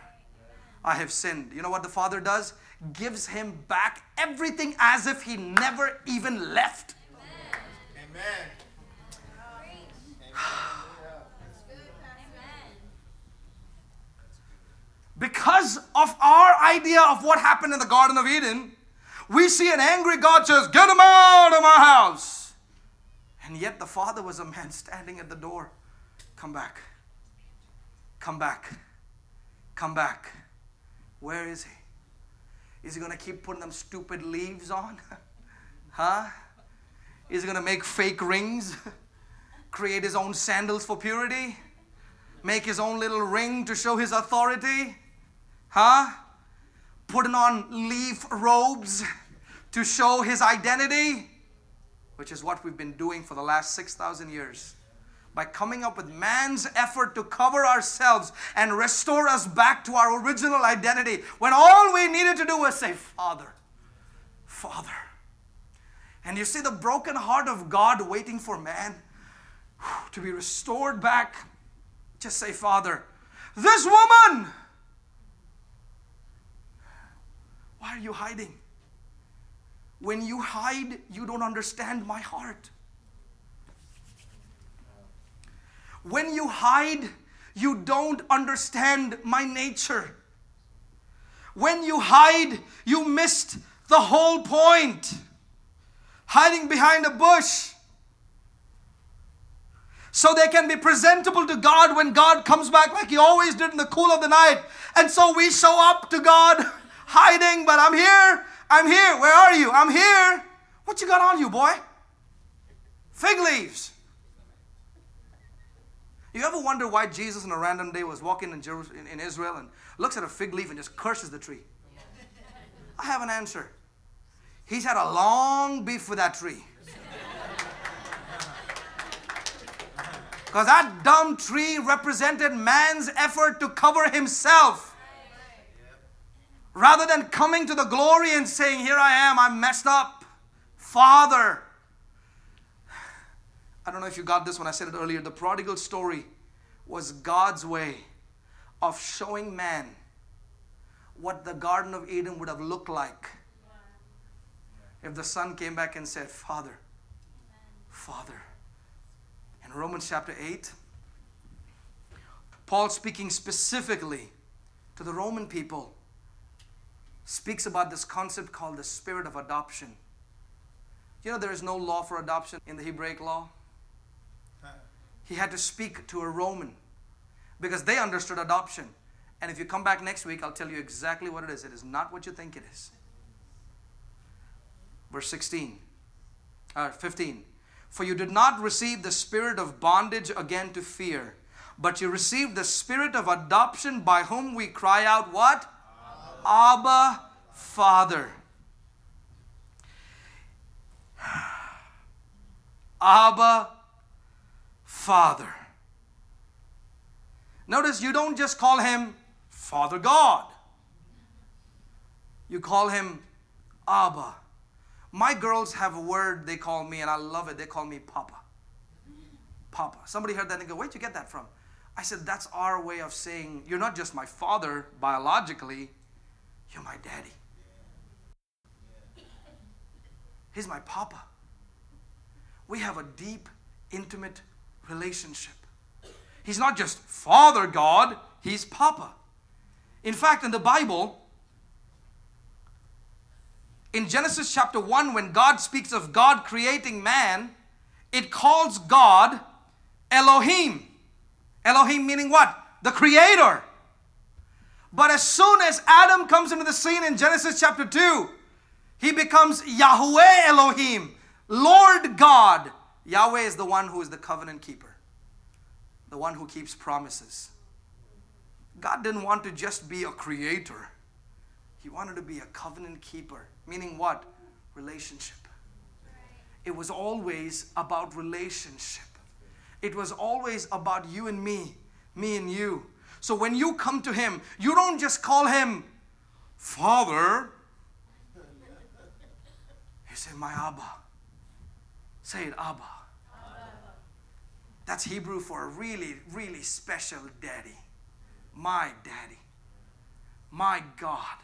[0.83, 1.51] I have sinned.
[1.53, 2.53] You know what the father does?
[2.93, 6.95] Gives him back everything as if he never even left.
[7.97, 8.49] Amen.
[15.19, 18.71] Because of our idea of what happened in the Garden of Eden,
[19.29, 22.53] we see an angry God says, Get him out of my house.
[23.45, 25.71] And yet the father was a man standing at the door.
[26.35, 26.81] Come back.
[28.19, 28.73] Come back.
[29.73, 30.31] Come back.
[31.19, 32.87] Where is he?
[32.87, 34.99] Is he going to keep putting them stupid leaves on?
[35.91, 36.27] huh?
[37.29, 38.77] Is he going to make fake rings?
[39.71, 41.57] Create his own sandals for purity?
[42.43, 44.95] Make his own little ring to show his authority?
[45.69, 46.11] Huh?
[47.07, 49.03] Putting on leaf robes
[49.71, 51.29] to show his identity?
[52.15, 54.75] Which is what we've been doing for the last 6,000 years
[55.37, 60.23] by coming up with man's effort to cover ourselves and restore us back to our
[60.25, 63.53] original identity when all we needed to do was say, Father,
[64.47, 64.89] Father.
[66.25, 68.95] And you see the broken heart of God waiting for man
[70.11, 71.35] to be restored back.
[72.19, 73.03] Just say, Father,
[73.55, 74.47] this woman,
[77.79, 78.53] why are you hiding?
[79.99, 82.69] When you hide, you don't understand my heart.
[86.03, 87.09] When you hide,
[87.55, 90.15] you don't understand my nature.
[91.53, 93.57] When you hide, you missed
[93.89, 95.13] the whole point.
[96.27, 97.73] Hiding behind a bush
[100.17, 103.69] so they can be presentable to God when God comes back, like He always did
[103.69, 104.63] in the cool of the night.
[104.95, 106.57] And so we show up to God
[107.05, 109.19] hiding, but I'm here, I'm here.
[109.19, 109.69] Where are you?
[109.69, 110.43] I'm here.
[110.85, 111.71] What you got on you, boy?
[113.11, 113.91] Fig leaves.
[116.33, 119.57] You ever wonder why Jesus on a random day was walking in, Jerusalem, in, Israel
[119.57, 121.59] and looks at a fig leaf and just curses the tree?
[122.97, 123.69] I have an answer.
[124.65, 126.63] He's had a long beef with that tree.
[130.57, 134.95] Because that dumb tree represented man's effort to cover himself.
[136.73, 140.25] Rather than coming to the glory and saying, Here I am, I'm messed up.
[140.75, 141.61] Father,
[143.85, 145.21] I don't know if you got this when I said it earlier.
[145.21, 146.25] The prodigal story
[146.87, 147.97] was God's way
[148.81, 149.85] of showing man
[151.21, 153.29] what the Garden of Eden would have looked like
[155.03, 156.79] if the son came back and said, Father,
[157.89, 158.46] Father.
[159.67, 160.71] In Romans chapter 8,
[162.65, 164.31] Paul speaking specifically
[164.95, 165.93] to the Roman people
[167.25, 169.93] speaks about this concept called the spirit of adoption.
[171.23, 173.49] You know, there is no law for adoption in the Hebraic law
[175.27, 176.73] he had to speak to a Roman
[177.59, 178.87] because they understood adoption.
[179.41, 181.63] And if you come back next week, I'll tell you exactly what it is.
[181.63, 182.91] It is not what you think it is.
[185.11, 185.77] Verse 16,
[186.75, 187.43] or 15.
[187.89, 191.35] For you did not receive the spirit of bondage again to fear,
[191.79, 195.71] but you received the spirit of adoption by whom we cry out, What?
[196.45, 197.21] Abba, Abba
[197.53, 198.29] Father.
[203.01, 203.69] Abba
[204.83, 205.53] Father.
[207.67, 209.15] Notice you don't just call him
[209.49, 210.45] Father God,
[212.47, 213.19] you call him
[213.85, 214.35] Abba.
[215.11, 217.57] My girls have a word they call me, and I love it.
[217.57, 218.35] They call me Papa.
[219.71, 219.99] Papa.
[220.05, 221.45] Somebody heard that and go, Where'd you get that from?
[221.95, 225.89] I said, That's our way of saying, You're not just my father biologically,
[226.71, 227.31] you're my daddy.
[230.53, 231.23] He's my papa.
[232.67, 233.47] We have a deep,
[233.91, 234.41] intimate
[234.89, 235.53] relationship.
[236.43, 239.11] He's not just Father God, He's Papa.
[240.03, 241.26] In fact, in the Bible,
[243.93, 247.51] in Genesis chapter 1, when God speaks of God creating man,
[248.11, 249.39] it calls God
[250.11, 250.87] Elohim.
[251.65, 252.57] Elohim meaning what?
[252.83, 253.63] The creator.
[254.93, 258.29] But as soon as Adam comes into the scene in Genesis chapter 2,
[258.97, 261.15] he becomes Yahweh Elohim,
[261.47, 262.71] Lord God,
[263.05, 264.95] Yahweh is the one who is the covenant keeper,
[266.09, 267.49] the one who keeps promises.
[268.79, 270.89] God didn't want to just be a creator,
[271.79, 273.47] He wanted to be a covenant keeper.
[273.67, 274.23] Meaning what?
[274.73, 275.35] Relationship.
[276.65, 279.03] It was always about relationship.
[279.81, 281.75] It was always about you and me,
[282.15, 282.85] me and you.
[283.19, 285.83] So when you come to Him, you don't just call Him
[286.55, 287.49] Father.
[288.35, 290.83] You say, My Abba.
[292.23, 292.83] Say it, Abba.
[294.85, 297.77] That's Hebrew for a really, really special daddy.
[298.55, 299.39] My daddy.
[300.49, 301.37] My God.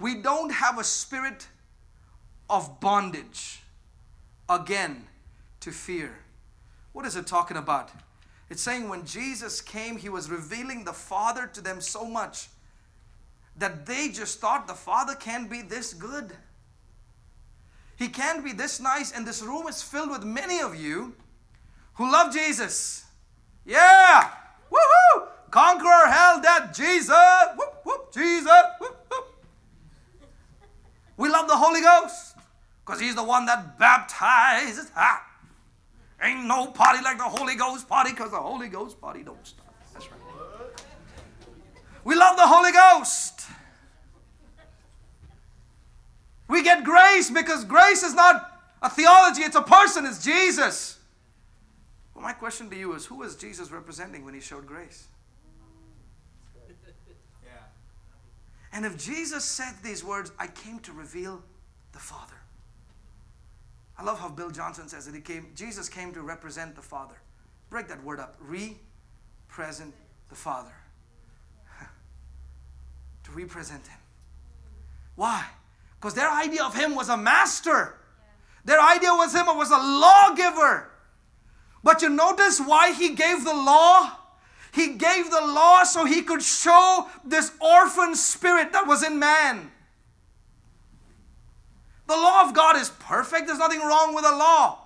[0.00, 1.46] We don't have a spirit
[2.48, 3.60] of bondage
[4.48, 5.04] again
[5.60, 6.18] to fear.
[6.92, 7.90] What is it talking about?
[8.48, 12.48] It's saying when Jesus came, he was revealing the Father to them so much
[13.56, 16.32] that they just thought the Father can't be this good.
[17.96, 21.14] He can't be this nice, and this room is filled with many of you
[21.94, 23.04] who love Jesus.
[23.66, 24.30] Yeah!
[24.72, 25.28] Woohoo!
[25.50, 27.10] Conqueror, hell, death, Jesus!
[27.56, 28.50] Whoop, whoop, Jesus!
[28.80, 28.99] Whoop.
[31.20, 32.34] We love the Holy Ghost
[32.82, 34.90] because He's the one that baptizes.
[34.96, 35.22] Ah.
[36.22, 39.74] Ain't no party like the Holy Ghost party because the Holy Ghost party don't stop.
[39.92, 40.20] That's right.
[42.04, 43.42] We love the Holy Ghost.
[46.48, 51.00] We get grace because grace is not a theology, it's a person, it's Jesus.
[52.14, 55.06] Well, my question to you is who is Jesus representing when he showed grace?
[58.72, 61.42] And if Jesus said these words, I came to reveal
[61.92, 62.34] the Father.
[63.98, 67.16] I love how Bill Johnson says that he came, Jesus came to represent the Father.
[67.68, 68.36] Break that word up.
[68.40, 69.94] Represent
[70.28, 70.72] the Father.
[73.24, 73.98] to represent him.
[75.16, 75.44] Why?
[75.98, 77.96] Because their idea of him was a master.
[78.64, 80.90] Their idea was him was a lawgiver.
[81.82, 84.19] But you notice why he gave the law?
[84.72, 89.70] He gave the law so he could show this orphan spirit that was in man.
[92.06, 94.78] The law of God is perfect, there's nothing wrong with the law.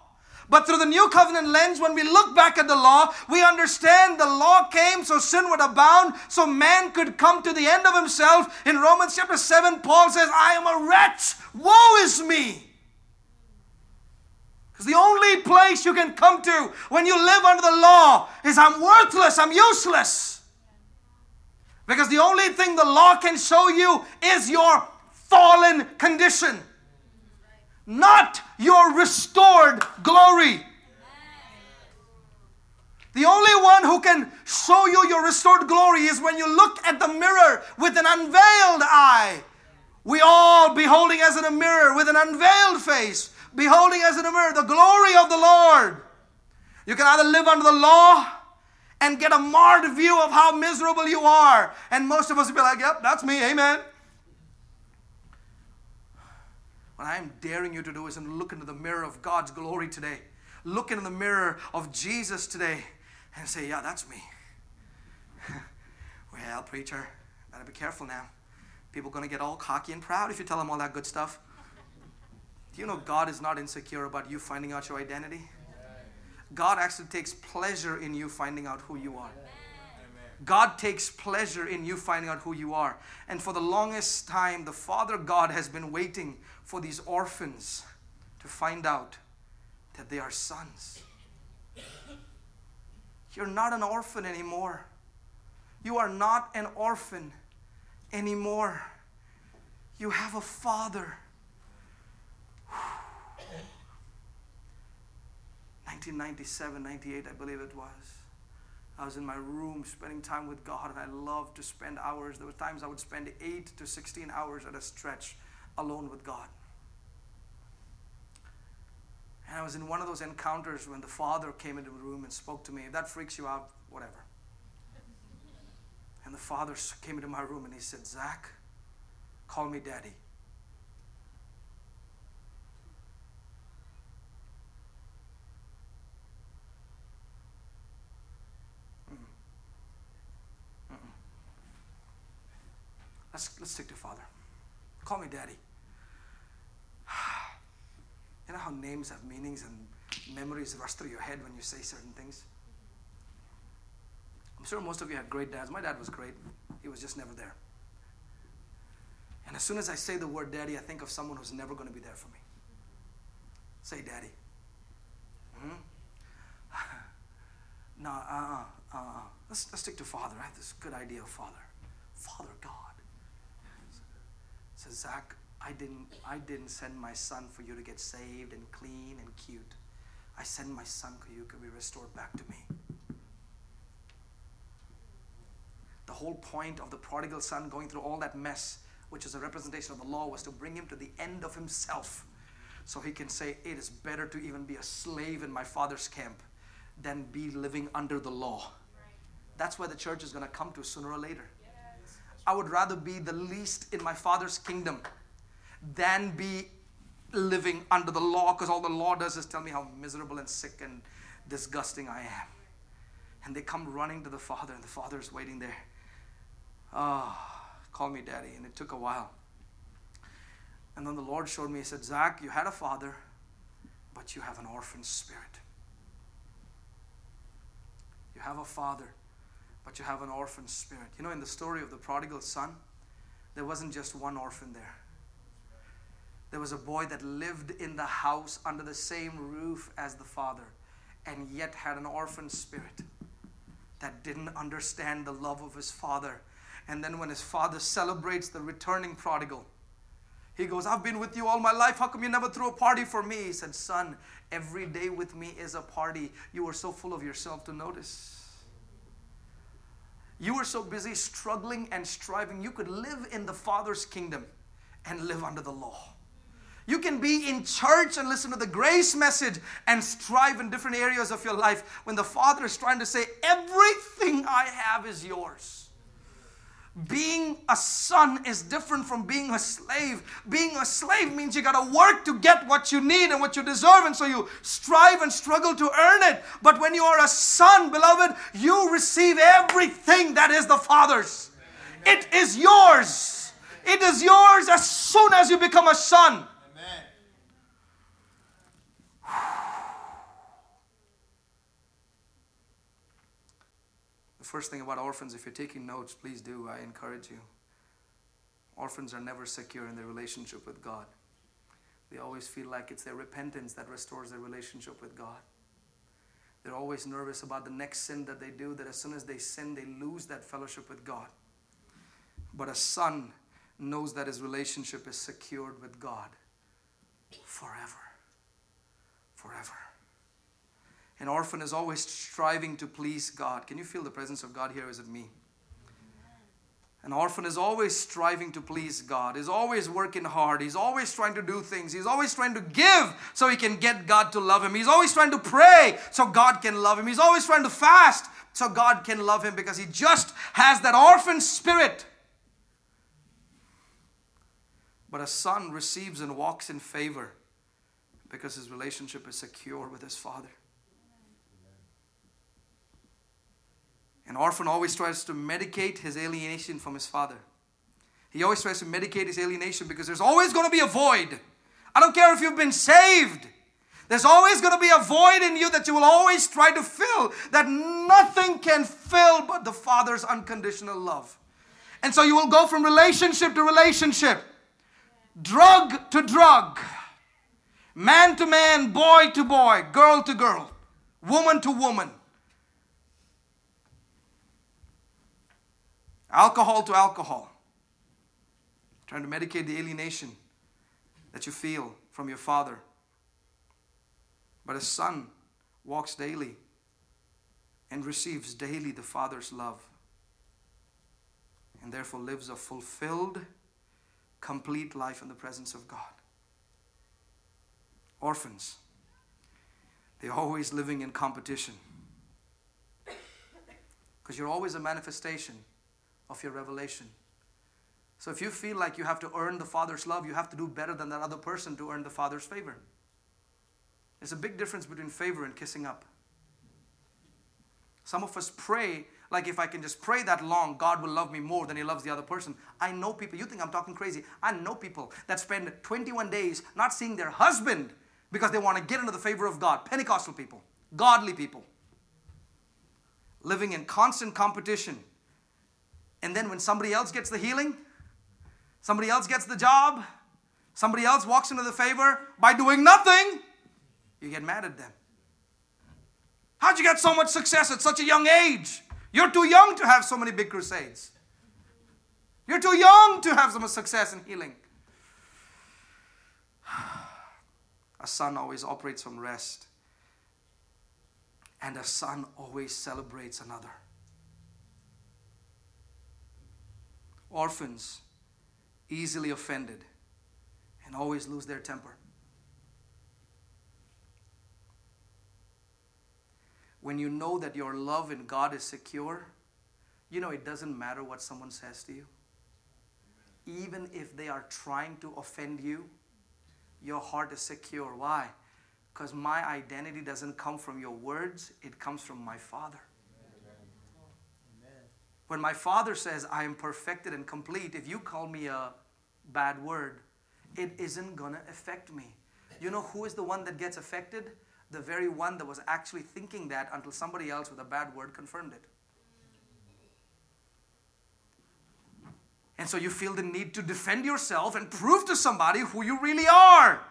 [0.48, 4.20] But through the new covenant lens, when we look back at the law, we understand
[4.20, 7.94] the law came so sin would abound, so man could come to the end of
[7.94, 8.62] himself.
[8.66, 11.34] In Romans chapter 7, Paul says, I am a wretch.
[11.54, 12.63] Woe is me.
[14.74, 18.58] Because the only place you can come to when you live under the law is
[18.58, 20.42] I'm worthless, I'm useless.
[21.86, 26.58] Because the only thing the law can show you is your fallen condition
[27.86, 30.64] not your restored glory.
[33.12, 36.98] The only one who can show you your restored glory is when you look at
[36.98, 39.40] the mirror with an unveiled eye.
[40.02, 44.32] We all beholding as in a mirror with an unveiled face, beholding as in a
[44.32, 46.02] mirror the glory of the Lord.
[46.86, 48.26] You can either live under the law
[49.00, 51.74] and get a marred view of how miserable you are.
[51.90, 53.80] And most of us will be like, yep, that's me, amen.
[56.96, 59.88] What I am daring you to do is look into the mirror of God's glory
[59.88, 60.20] today.
[60.64, 62.84] Look into the mirror of Jesus today
[63.36, 64.22] and say, Yeah, that's me.
[66.32, 67.08] well, preacher,
[67.52, 68.28] better be careful now.
[68.92, 70.94] People are going to get all cocky and proud if you tell them all that
[70.94, 71.40] good stuff.
[72.74, 75.42] Do you know God is not insecure about you finding out your identity?
[76.54, 79.30] God actually takes pleasure in you finding out who you are.
[80.44, 82.98] God takes pleasure in you finding out who you are.
[83.28, 87.84] And for the longest time, the Father God has been waiting for these orphans
[88.40, 89.16] to find out
[89.96, 91.02] that they are sons.
[93.34, 94.86] You're not an orphan anymore.
[95.84, 97.32] You are not an orphan
[98.12, 98.82] anymore.
[99.98, 101.18] You have a father.
[105.94, 107.86] 1997, 98, I believe it was.
[108.98, 112.38] I was in my room spending time with God, and I loved to spend hours.
[112.38, 115.36] There were times I would spend 8 to 16 hours at a stretch
[115.78, 116.48] alone with God.
[119.48, 122.24] And I was in one of those encounters when the Father came into the room
[122.24, 122.82] and spoke to me.
[122.86, 124.24] If that freaks you out, whatever.
[126.24, 128.48] And the Father came into my room and he said, Zach,
[129.46, 130.14] call me Daddy.
[143.34, 144.22] Let's, let's stick to Father.
[145.04, 145.52] Call me Daddy.
[148.46, 151.78] You know how names have meanings and memories rush through your head when you say
[151.78, 152.44] certain things?
[154.58, 155.70] I'm sure most of you had great dads.
[155.70, 156.34] My dad was great,
[156.82, 157.54] he was just never there.
[159.46, 161.74] And as soon as I say the word daddy, I think of someone who's never
[161.74, 162.38] going to be there for me.
[163.82, 164.30] Say daddy.
[165.58, 165.76] Hmm?
[168.02, 168.96] no, uh uh.
[168.96, 168.98] uh
[169.48, 170.36] Let's, let's stick to Father.
[170.38, 171.64] I have this good idea of Father.
[172.14, 172.93] Father God.
[174.84, 178.70] Says Zach, I didn't I didn't send my son for you to get saved and
[178.70, 179.72] clean and cute.
[180.38, 182.56] I sent my son so you could be restored back to me.
[186.04, 189.38] The whole point of the prodigal son going through all that mess, which is a
[189.38, 192.26] representation of the law, was to bring him to the end of himself.
[192.84, 196.08] So he can say, It is better to even be a slave in my father's
[196.08, 196.42] camp
[197.00, 198.72] than be living under the law.
[199.56, 201.48] That's where the church is going to come to sooner or later.
[202.46, 205.00] I would rather be the least in my father's kingdom
[205.94, 206.68] than be
[207.32, 210.48] living under the law because all the law does is tell me how miserable and
[210.48, 211.02] sick and
[211.48, 212.48] disgusting I am.
[213.44, 215.76] And they come running to the father, and the father is waiting there.
[216.94, 217.36] Oh,
[217.92, 218.54] call me daddy.
[218.56, 219.30] And it took a while.
[220.96, 223.16] And then the Lord showed me, He said, Zach, you had a father,
[224.14, 225.42] but you have an orphan spirit.
[228.34, 229.14] You have a father,
[229.84, 231.08] but you have an orphan spirit.
[231.18, 232.74] You know, in the story of the prodigal son,
[233.54, 234.96] there wasn't just one orphan there.
[236.50, 240.24] There was a boy that lived in the house under the same roof as the
[240.24, 240.62] father,
[241.26, 243.02] and yet had an orphan spirit
[244.00, 246.40] that didn't understand the love of his father.
[246.86, 249.64] And then when his father celebrates the returning prodigal,
[250.56, 251.98] he goes, I've been with you all my life.
[251.98, 253.36] How come you never threw a party for me?
[253.36, 254.16] He said, Son,
[254.52, 256.30] every day with me is a party.
[256.52, 258.43] You were so full of yourself to notice.
[260.38, 262.62] You were so busy struggling and striving.
[262.62, 264.46] You could live in the Father's kingdom
[265.06, 266.14] and live under the law.
[266.86, 270.98] You can be in church and listen to the grace message and strive in different
[270.98, 275.24] areas of your life when the Father is trying to say, Everything I have is
[275.24, 275.83] yours.
[277.08, 280.22] Being a son is different from being a slave.
[280.48, 283.56] Being a slave means you got to work to get what you need and what
[283.56, 286.44] you deserve, and so you strive and struggle to earn it.
[286.62, 291.50] But when you are a son, beloved, you receive everything that is the Father's.
[292.06, 293.52] It is yours.
[293.84, 296.44] It is yours as soon as you become a son.
[304.54, 306.68] First thing about orphans, if you're taking notes, please do.
[306.68, 307.40] I encourage you.
[308.76, 311.06] Orphans are never secure in their relationship with God.
[312.08, 315.40] They always feel like it's their repentance that restores their relationship with God.
[316.62, 319.38] They're always nervous about the next sin that they do, that as soon as they
[319.38, 321.26] sin, they lose that fellowship with God.
[322.56, 323.32] But a son
[323.80, 326.28] knows that his relationship is secured with God
[327.44, 327.98] forever.
[329.34, 329.93] Forever.
[331.20, 333.66] An orphan is always striving to please God.
[333.66, 334.88] Can you feel the presence of God here?
[334.90, 335.26] Is it me?
[337.04, 339.36] An orphan is always striving to please God.
[339.36, 340.62] He's always working hard.
[340.62, 341.92] He's always trying to do things.
[341.92, 344.74] He's always trying to give so he can get God to love him.
[344.74, 347.06] He's always trying to pray so God can love him.
[347.06, 350.94] He's always trying to fast so God can love him because he just has that
[350.94, 352.06] orphan spirit.
[355.10, 357.32] But a son receives and walks in favor
[358.30, 360.48] because his relationship is secure with his father.
[364.26, 367.36] An orphan always tries to medicate his alienation from his father.
[368.30, 371.38] He always tries to medicate his alienation because there's always going to be a void.
[371.94, 373.46] I don't care if you've been saved.
[374.08, 376.82] There's always going to be a void in you that you will always try to
[376.82, 381.38] fill, that nothing can fill but the Father's unconditional love.
[382.02, 384.42] And so you will go from relationship to relationship,
[385.40, 386.78] drug to drug,
[387.94, 390.70] man to man, boy to boy, girl to girl,
[391.26, 392.10] woman to woman.
[396.34, 397.52] Alcohol to alcohol.
[399.06, 400.32] Trying to medicate the alienation
[401.32, 402.80] that you feel from your father.
[404.66, 405.28] But a son
[405.84, 406.56] walks daily
[407.90, 409.80] and receives daily the father's love
[411.84, 413.40] and therefore lives a fulfilled,
[414.40, 416.00] complete life in the presence of God.
[418.20, 418.76] Orphans,
[420.20, 421.74] they're always living in competition
[424.22, 425.54] because you're always a manifestation
[426.34, 427.08] of your revelation.
[428.18, 430.56] So if you feel like you have to earn the Father's love, you have to
[430.56, 432.76] do better than that other person to earn the Father's favor.
[434.20, 436.04] There's a big difference between favor and kissing up.
[438.04, 441.32] Some of us pray like if I can just pray that long, God will love
[441.32, 442.54] me more than He loves the other person.
[442.80, 444.24] I know people, you think I'm talking crazy.
[444.42, 447.92] I know people that spend 21 days not seeing their husband
[448.30, 449.84] because they want to get into the favor of God.
[449.84, 450.62] Pentecostal people,
[450.96, 451.64] godly people,
[453.42, 454.98] living in constant competition
[456.24, 457.76] and then when somebody else gets the healing,
[458.80, 460.02] somebody else gets the job,
[460.72, 463.40] somebody else walks into the favor by doing nothing,
[464.22, 464.90] you get mad at them.
[466.56, 468.80] How'd you get so much success at such a young age?
[469.12, 471.10] You're too young to have so many big crusades.
[472.48, 474.54] You're too young to have so much success in healing.
[478.00, 479.66] A son always operates from rest,
[481.62, 483.70] and a son always celebrates another.
[487.34, 488.00] Orphans,
[488.88, 489.84] easily offended,
[490.86, 491.96] and always lose their temper.
[496.80, 499.26] When you know that your love in God is secure,
[500.10, 502.06] you know it doesn't matter what someone says to you.
[503.46, 505.86] Even if they are trying to offend you,
[506.80, 507.96] your heart is secure.
[507.96, 508.28] Why?
[508.92, 512.78] Because my identity doesn't come from your words, it comes from my Father.
[515.28, 518.74] When my Father says, I am perfected and complete, if you call me a
[519.32, 520.00] bad word,
[520.56, 522.14] it isn't to affect me.
[522.60, 524.32] You know who is the one that gets affected?
[524.70, 528.12] The very one that was actually thinking that until somebody else with a bad word
[528.14, 528.62] confirmed it.
[532.58, 536.00] And so you feel the need to defend yourself and prove to somebody who you
[536.00, 536.84] really are.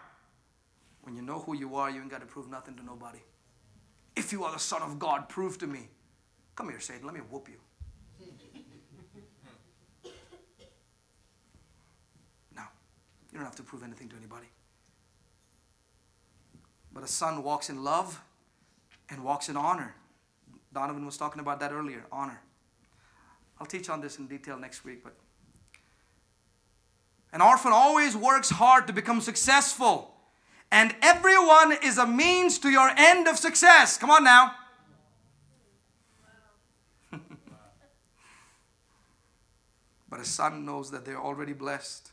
[1.02, 3.20] When you know who you are, you ain't got to prove nothing to nobody.
[4.16, 5.88] If you are the Son of God, prove to me.
[6.54, 7.58] Come here, Satan, let me whoop you.
[12.56, 12.62] no,
[13.32, 14.46] you don't have to prove anything to anybody.
[16.92, 18.20] But a son walks in love
[19.10, 19.94] and walks in honor.
[20.72, 22.40] Donovan was talking about that earlier honor.
[23.60, 25.14] I'll teach on this in detail next week, but
[27.32, 30.14] an orphan always works hard to become successful,
[30.70, 33.96] and everyone is a means to your end of success.
[33.96, 34.54] Come on now.
[40.14, 42.12] But a son knows that they're already blessed,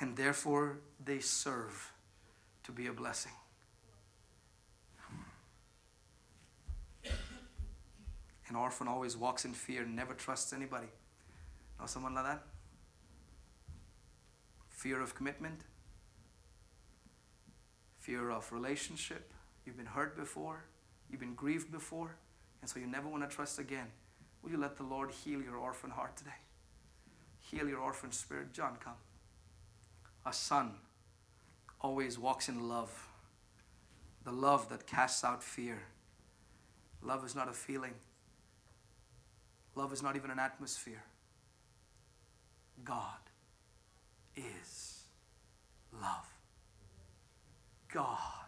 [0.00, 1.92] and therefore they serve
[2.64, 3.32] to be a blessing.
[8.48, 10.86] An orphan always walks in fear, and never trusts anybody.
[11.78, 12.42] Know someone like that?
[14.70, 15.60] fear of commitment,
[17.98, 19.30] fear of relationship.
[19.66, 20.64] You've been hurt before,
[21.10, 22.16] you've been grieved before,
[22.62, 23.88] and so you never want to trust again.
[24.42, 26.30] Will you let the Lord heal your orphan heart today?
[27.50, 28.52] Heal your orphan spirit.
[28.52, 28.94] John, come.
[30.24, 30.72] A son
[31.80, 33.08] always walks in love,
[34.24, 35.82] the love that casts out fear.
[37.02, 37.94] Love is not a feeling,
[39.76, 41.04] love is not even an atmosphere.
[42.84, 43.20] God
[44.34, 45.04] is
[45.92, 46.26] love.
[47.92, 48.46] God.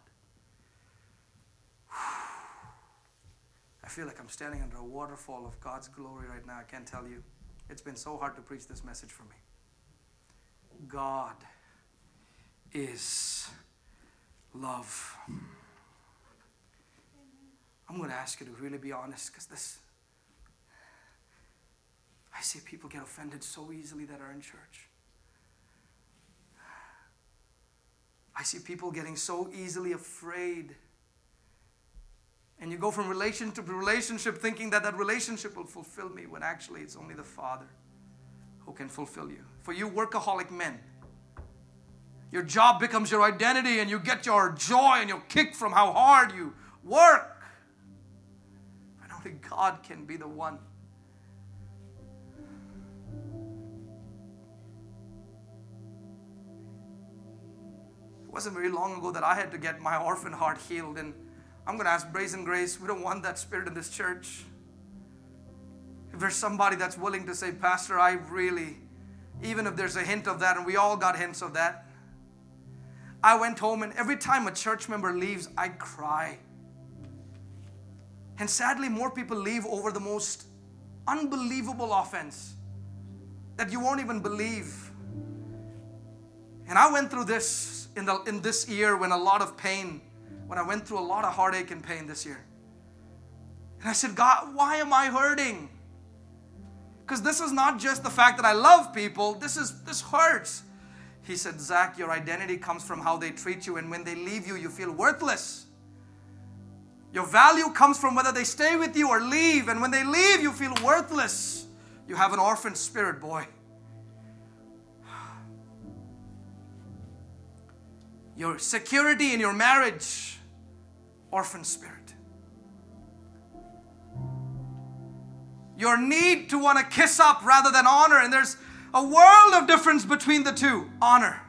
[3.89, 6.59] I feel like I'm standing under a waterfall of God's glory right now.
[6.61, 7.23] I can't tell you.
[7.71, 9.37] It's been so hard to preach this message for me.
[10.87, 11.37] God
[12.73, 13.49] is
[14.55, 15.17] love.
[17.89, 19.79] I'm going to ask you to really be honest because this.
[22.37, 24.89] I see people get offended so easily that are in church.
[28.37, 30.77] I see people getting so easily afraid.
[32.61, 36.43] And you go from relationship to relationship thinking that that relationship will fulfill me when
[36.43, 37.69] actually it's only the Father
[38.67, 39.45] who can fulfill you.
[39.63, 40.79] For you workaholic men,
[42.33, 45.93] your job becomes your identity and you get your joy and your kick from how
[45.93, 46.53] hard you
[46.85, 47.43] work.
[49.01, 50.59] But only God can be the one
[58.29, 60.99] It wasn't very long ago that I had to get my orphan heart healed.
[60.99, 61.15] And
[61.69, 64.45] I'm going to ask Brazen Grace, we don't want that spirit in this church.
[66.15, 68.79] If there's somebody that's willing to say, Pastor, I really,
[69.45, 71.85] even if there's a hint of that, and we all got hints of that,
[73.23, 76.39] I went home and every time a church member leaves, I cry.
[78.39, 80.47] And sadly, more people leave over the most
[81.07, 82.55] unbelievable offense
[83.57, 84.91] that you won't even believe.
[86.67, 90.01] And I went through this in, the, in this year when a lot of pain,
[90.49, 92.43] when I went through a lot of heartache and pain this year.
[93.81, 95.69] And I said, God, why am I hurting?
[97.05, 100.63] Because this is not just the fact that I love people, this is this hurts.
[101.23, 104.47] He said, Zach, your identity comes from how they treat you, and when they leave
[104.47, 105.67] you, you feel worthless.
[107.13, 110.41] Your value comes from whether they stay with you or leave, and when they leave,
[110.41, 111.67] you feel worthless.
[112.07, 113.47] You have an orphan spirit, boy.
[118.37, 120.38] your security in your marriage,
[121.31, 121.95] orphan spirit.
[125.77, 128.57] Your need to want to kiss up rather than honor, and there's
[128.93, 131.41] a world of difference between the two honor.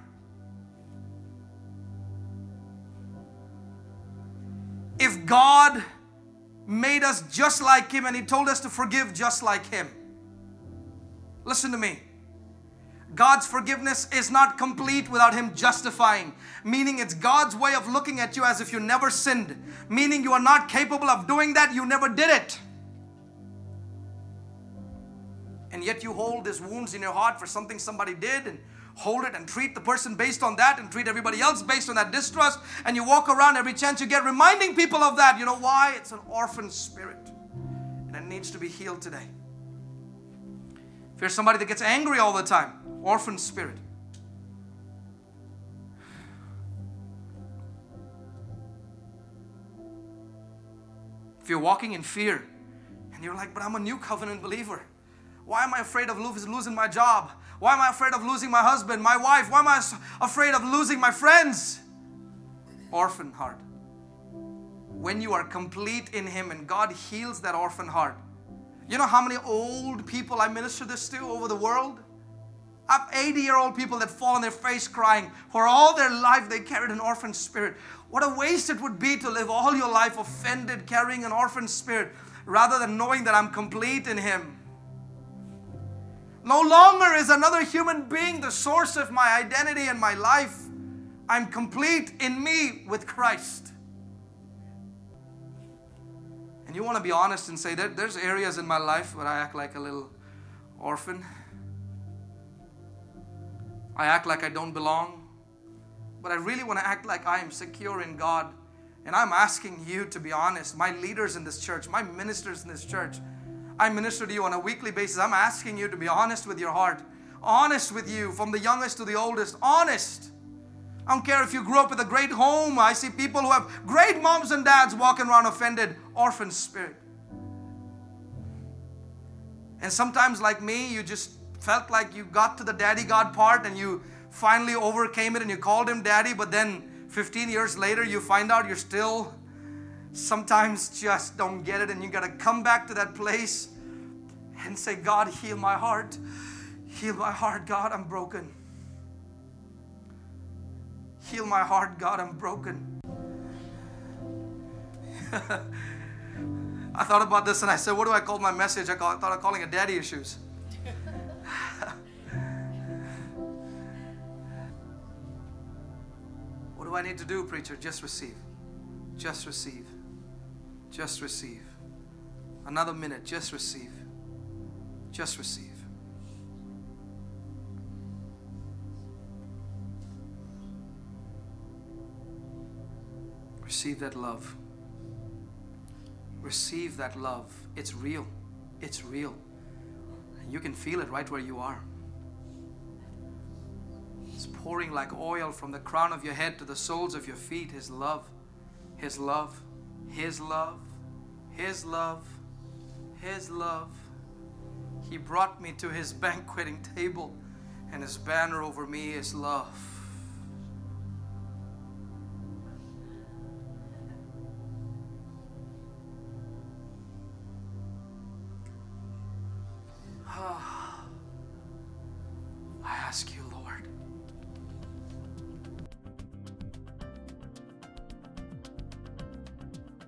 [4.99, 5.84] If God
[6.67, 9.89] made us just like Him and He told us to forgive just like Him.
[11.45, 11.99] Listen to me.
[13.16, 16.34] God's forgiveness is not complete without Him justifying,
[16.64, 20.34] meaning it's God's way of looking at you as if you never sinned, meaning you
[20.34, 22.60] are not capable of doing that, you never did it.
[25.72, 28.60] And yet you hold these wounds in your heart for something somebody did and
[28.95, 31.95] hold it and treat the person based on that and treat everybody else based on
[31.95, 32.60] that distrust.
[32.86, 35.39] And you walk around every chance you get reminding people of that.
[35.39, 35.93] You know why?
[35.95, 37.32] It's an orphan spirit
[38.07, 39.28] and it needs to be healed today.
[41.20, 43.76] If you're somebody that gets angry all the time, orphan spirit.
[51.41, 52.47] If you're walking in fear
[53.13, 54.82] and you're like, but I'm a new covenant believer.
[55.43, 57.32] Why am I afraid of losing my job?
[57.59, 59.51] Why am I afraid of losing my husband, my wife?
[59.51, 59.84] Why am I
[60.22, 61.82] afraid of losing my friends?
[62.93, 63.59] Orphan heart.
[64.32, 68.15] When you are complete in Him and God heals that orphan heart.
[68.89, 71.99] You know how many old people I minister this to over the world?
[72.89, 75.29] I have 80 year old people that fall on their face crying.
[75.51, 77.75] For all their life, they carried an orphan spirit.
[78.09, 81.67] What a waste it would be to live all your life offended, carrying an orphan
[81.67, 82.13] spirit,
[82.47, 84.57] rather than knowing that I'm complete in Him.
[86.43, 90.57] No longer is another human being the source of my identity and my life.
[91.27, 93.71] I'm complete in me with Christ.
[96.70, 99.26] And you want to be honest and say that there's areas in my life where
[99.26, 100.11] I act like a little
[100.80, 101.26] orphan.
[103.95, 105.28] I act like I don't belong.
[106.22, 108.53] But I really want to act like I am secure in God.
[109.03, 112.70] And I'm asking you to be honest, my leaders in this church, my ministers in
[112.70, 113.17] this church.
[113.80, 115.17] I minister to you on a weekly basis.
[115.17, 117.01] I'm asking you to be honest with your heart,
[117.41, 120.30] honest with you, from the youngest to the oldest, honest.
[121.10, 122.78] I don't care if you grew up with a great home.
[122.78, 126.95] I see people who have great moms and dads walking around offended, orphan spirit.
[129.82, 131.32] And sometimes, like me, you just
[131.62, 135.49] felt like you got to the daddy God part and you finally overcame it and
[135.49, 139.34] you called him daddy, but then 15 years later, you find out you're still
[140.14, 143.70] sometimes just don't get it, and you got to come back to that place
[144.64, 146.20] and say, God, heal my heart.
[146.86, 148.53] Heal my heart, God, I'm broken.
[151.32, 152.99] Heal my heart, God, I'm broken.
[156.95, 158.89] I thought about this and I said, What do I call my message?
[158.89, 160.39] I, call, I thought of calling it Daddy Issues.
[166.75, 167.77] what do I need to do, preacher?
[167.80, 168.34] Just receive.
[169.15, 169.86] Just receive.
[170.89, 171.61] Just receive.
[172.65, 173.91] Another minute, just receive.
[175.11, 175.68] Just receive.
[183.70, 184.55] Receive that love.
[186.41, 187.53] Receive that love.
[187.76, 188.26] It's real.
[188.82, 189.36] It's real.
[190.41, 191.80] And You can feel it right where you are.
[194.34, 197.36] It's pouring like oil from the crown of your head to the soles of your
[197.36, 197.70] feet.
[197.70, 198.28] His love.
[198.97, 199.61] His love.
[200.09, 200.80] His love,
[201.51, 202.28] His love,
[203.22, 203.95] His love.
[205.11, 207.38] He brought me to His banqueting table,
[207.93, 209.99] and His banner over me is love.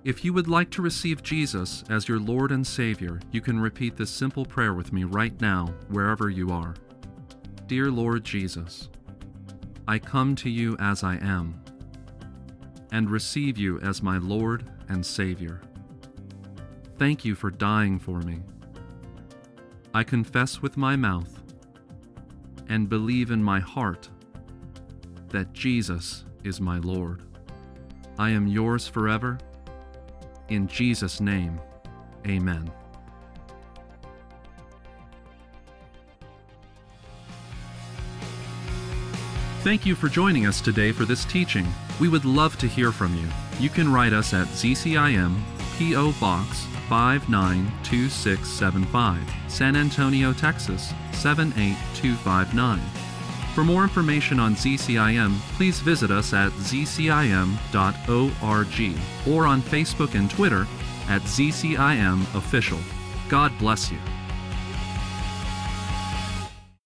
[0.04, 3.96] If you would like to receive Jesus as your Lord and Savior, you can repeat
[3.96, 6.74] this simple prayer with me right now, wherever you are.
[7.68, 8.88] Dear Lord Jesus,
[9.86, 11.62] I come to you as I am
[12.90, 15.60] and receive you as my Lord and Savior.
[16.98, 18.40] Thank you for dying for me.
[19.94, 21.40] I confess with my mouth
[22.68, 24.08] and believe in my heart
[25.28, 27.22] that Jesus is my Lord.
[28.18, 29.38] I am yours forever
[30.48, 31.60] in Jesus' name,
[32.26, 32.72] amen.
[39.60, 41.64] Thank you for joining us today for this teaching.
[42.00, 43.28] We would love to hear from you.
[43.60, 45.40] You can write us at ZCIM
[45.78, 46.12] P.O.
[46.20, 53.11] Box 592675, San Antonio, Texas 78259
[53.54, 57.38] for more information on ZCIM, please visit us at zcim.org
[59.28, 60.66] or on Facebook and Twitter
[61.08, 62.78] at ZCIM Official.
[63.28, 63.98] God bless you.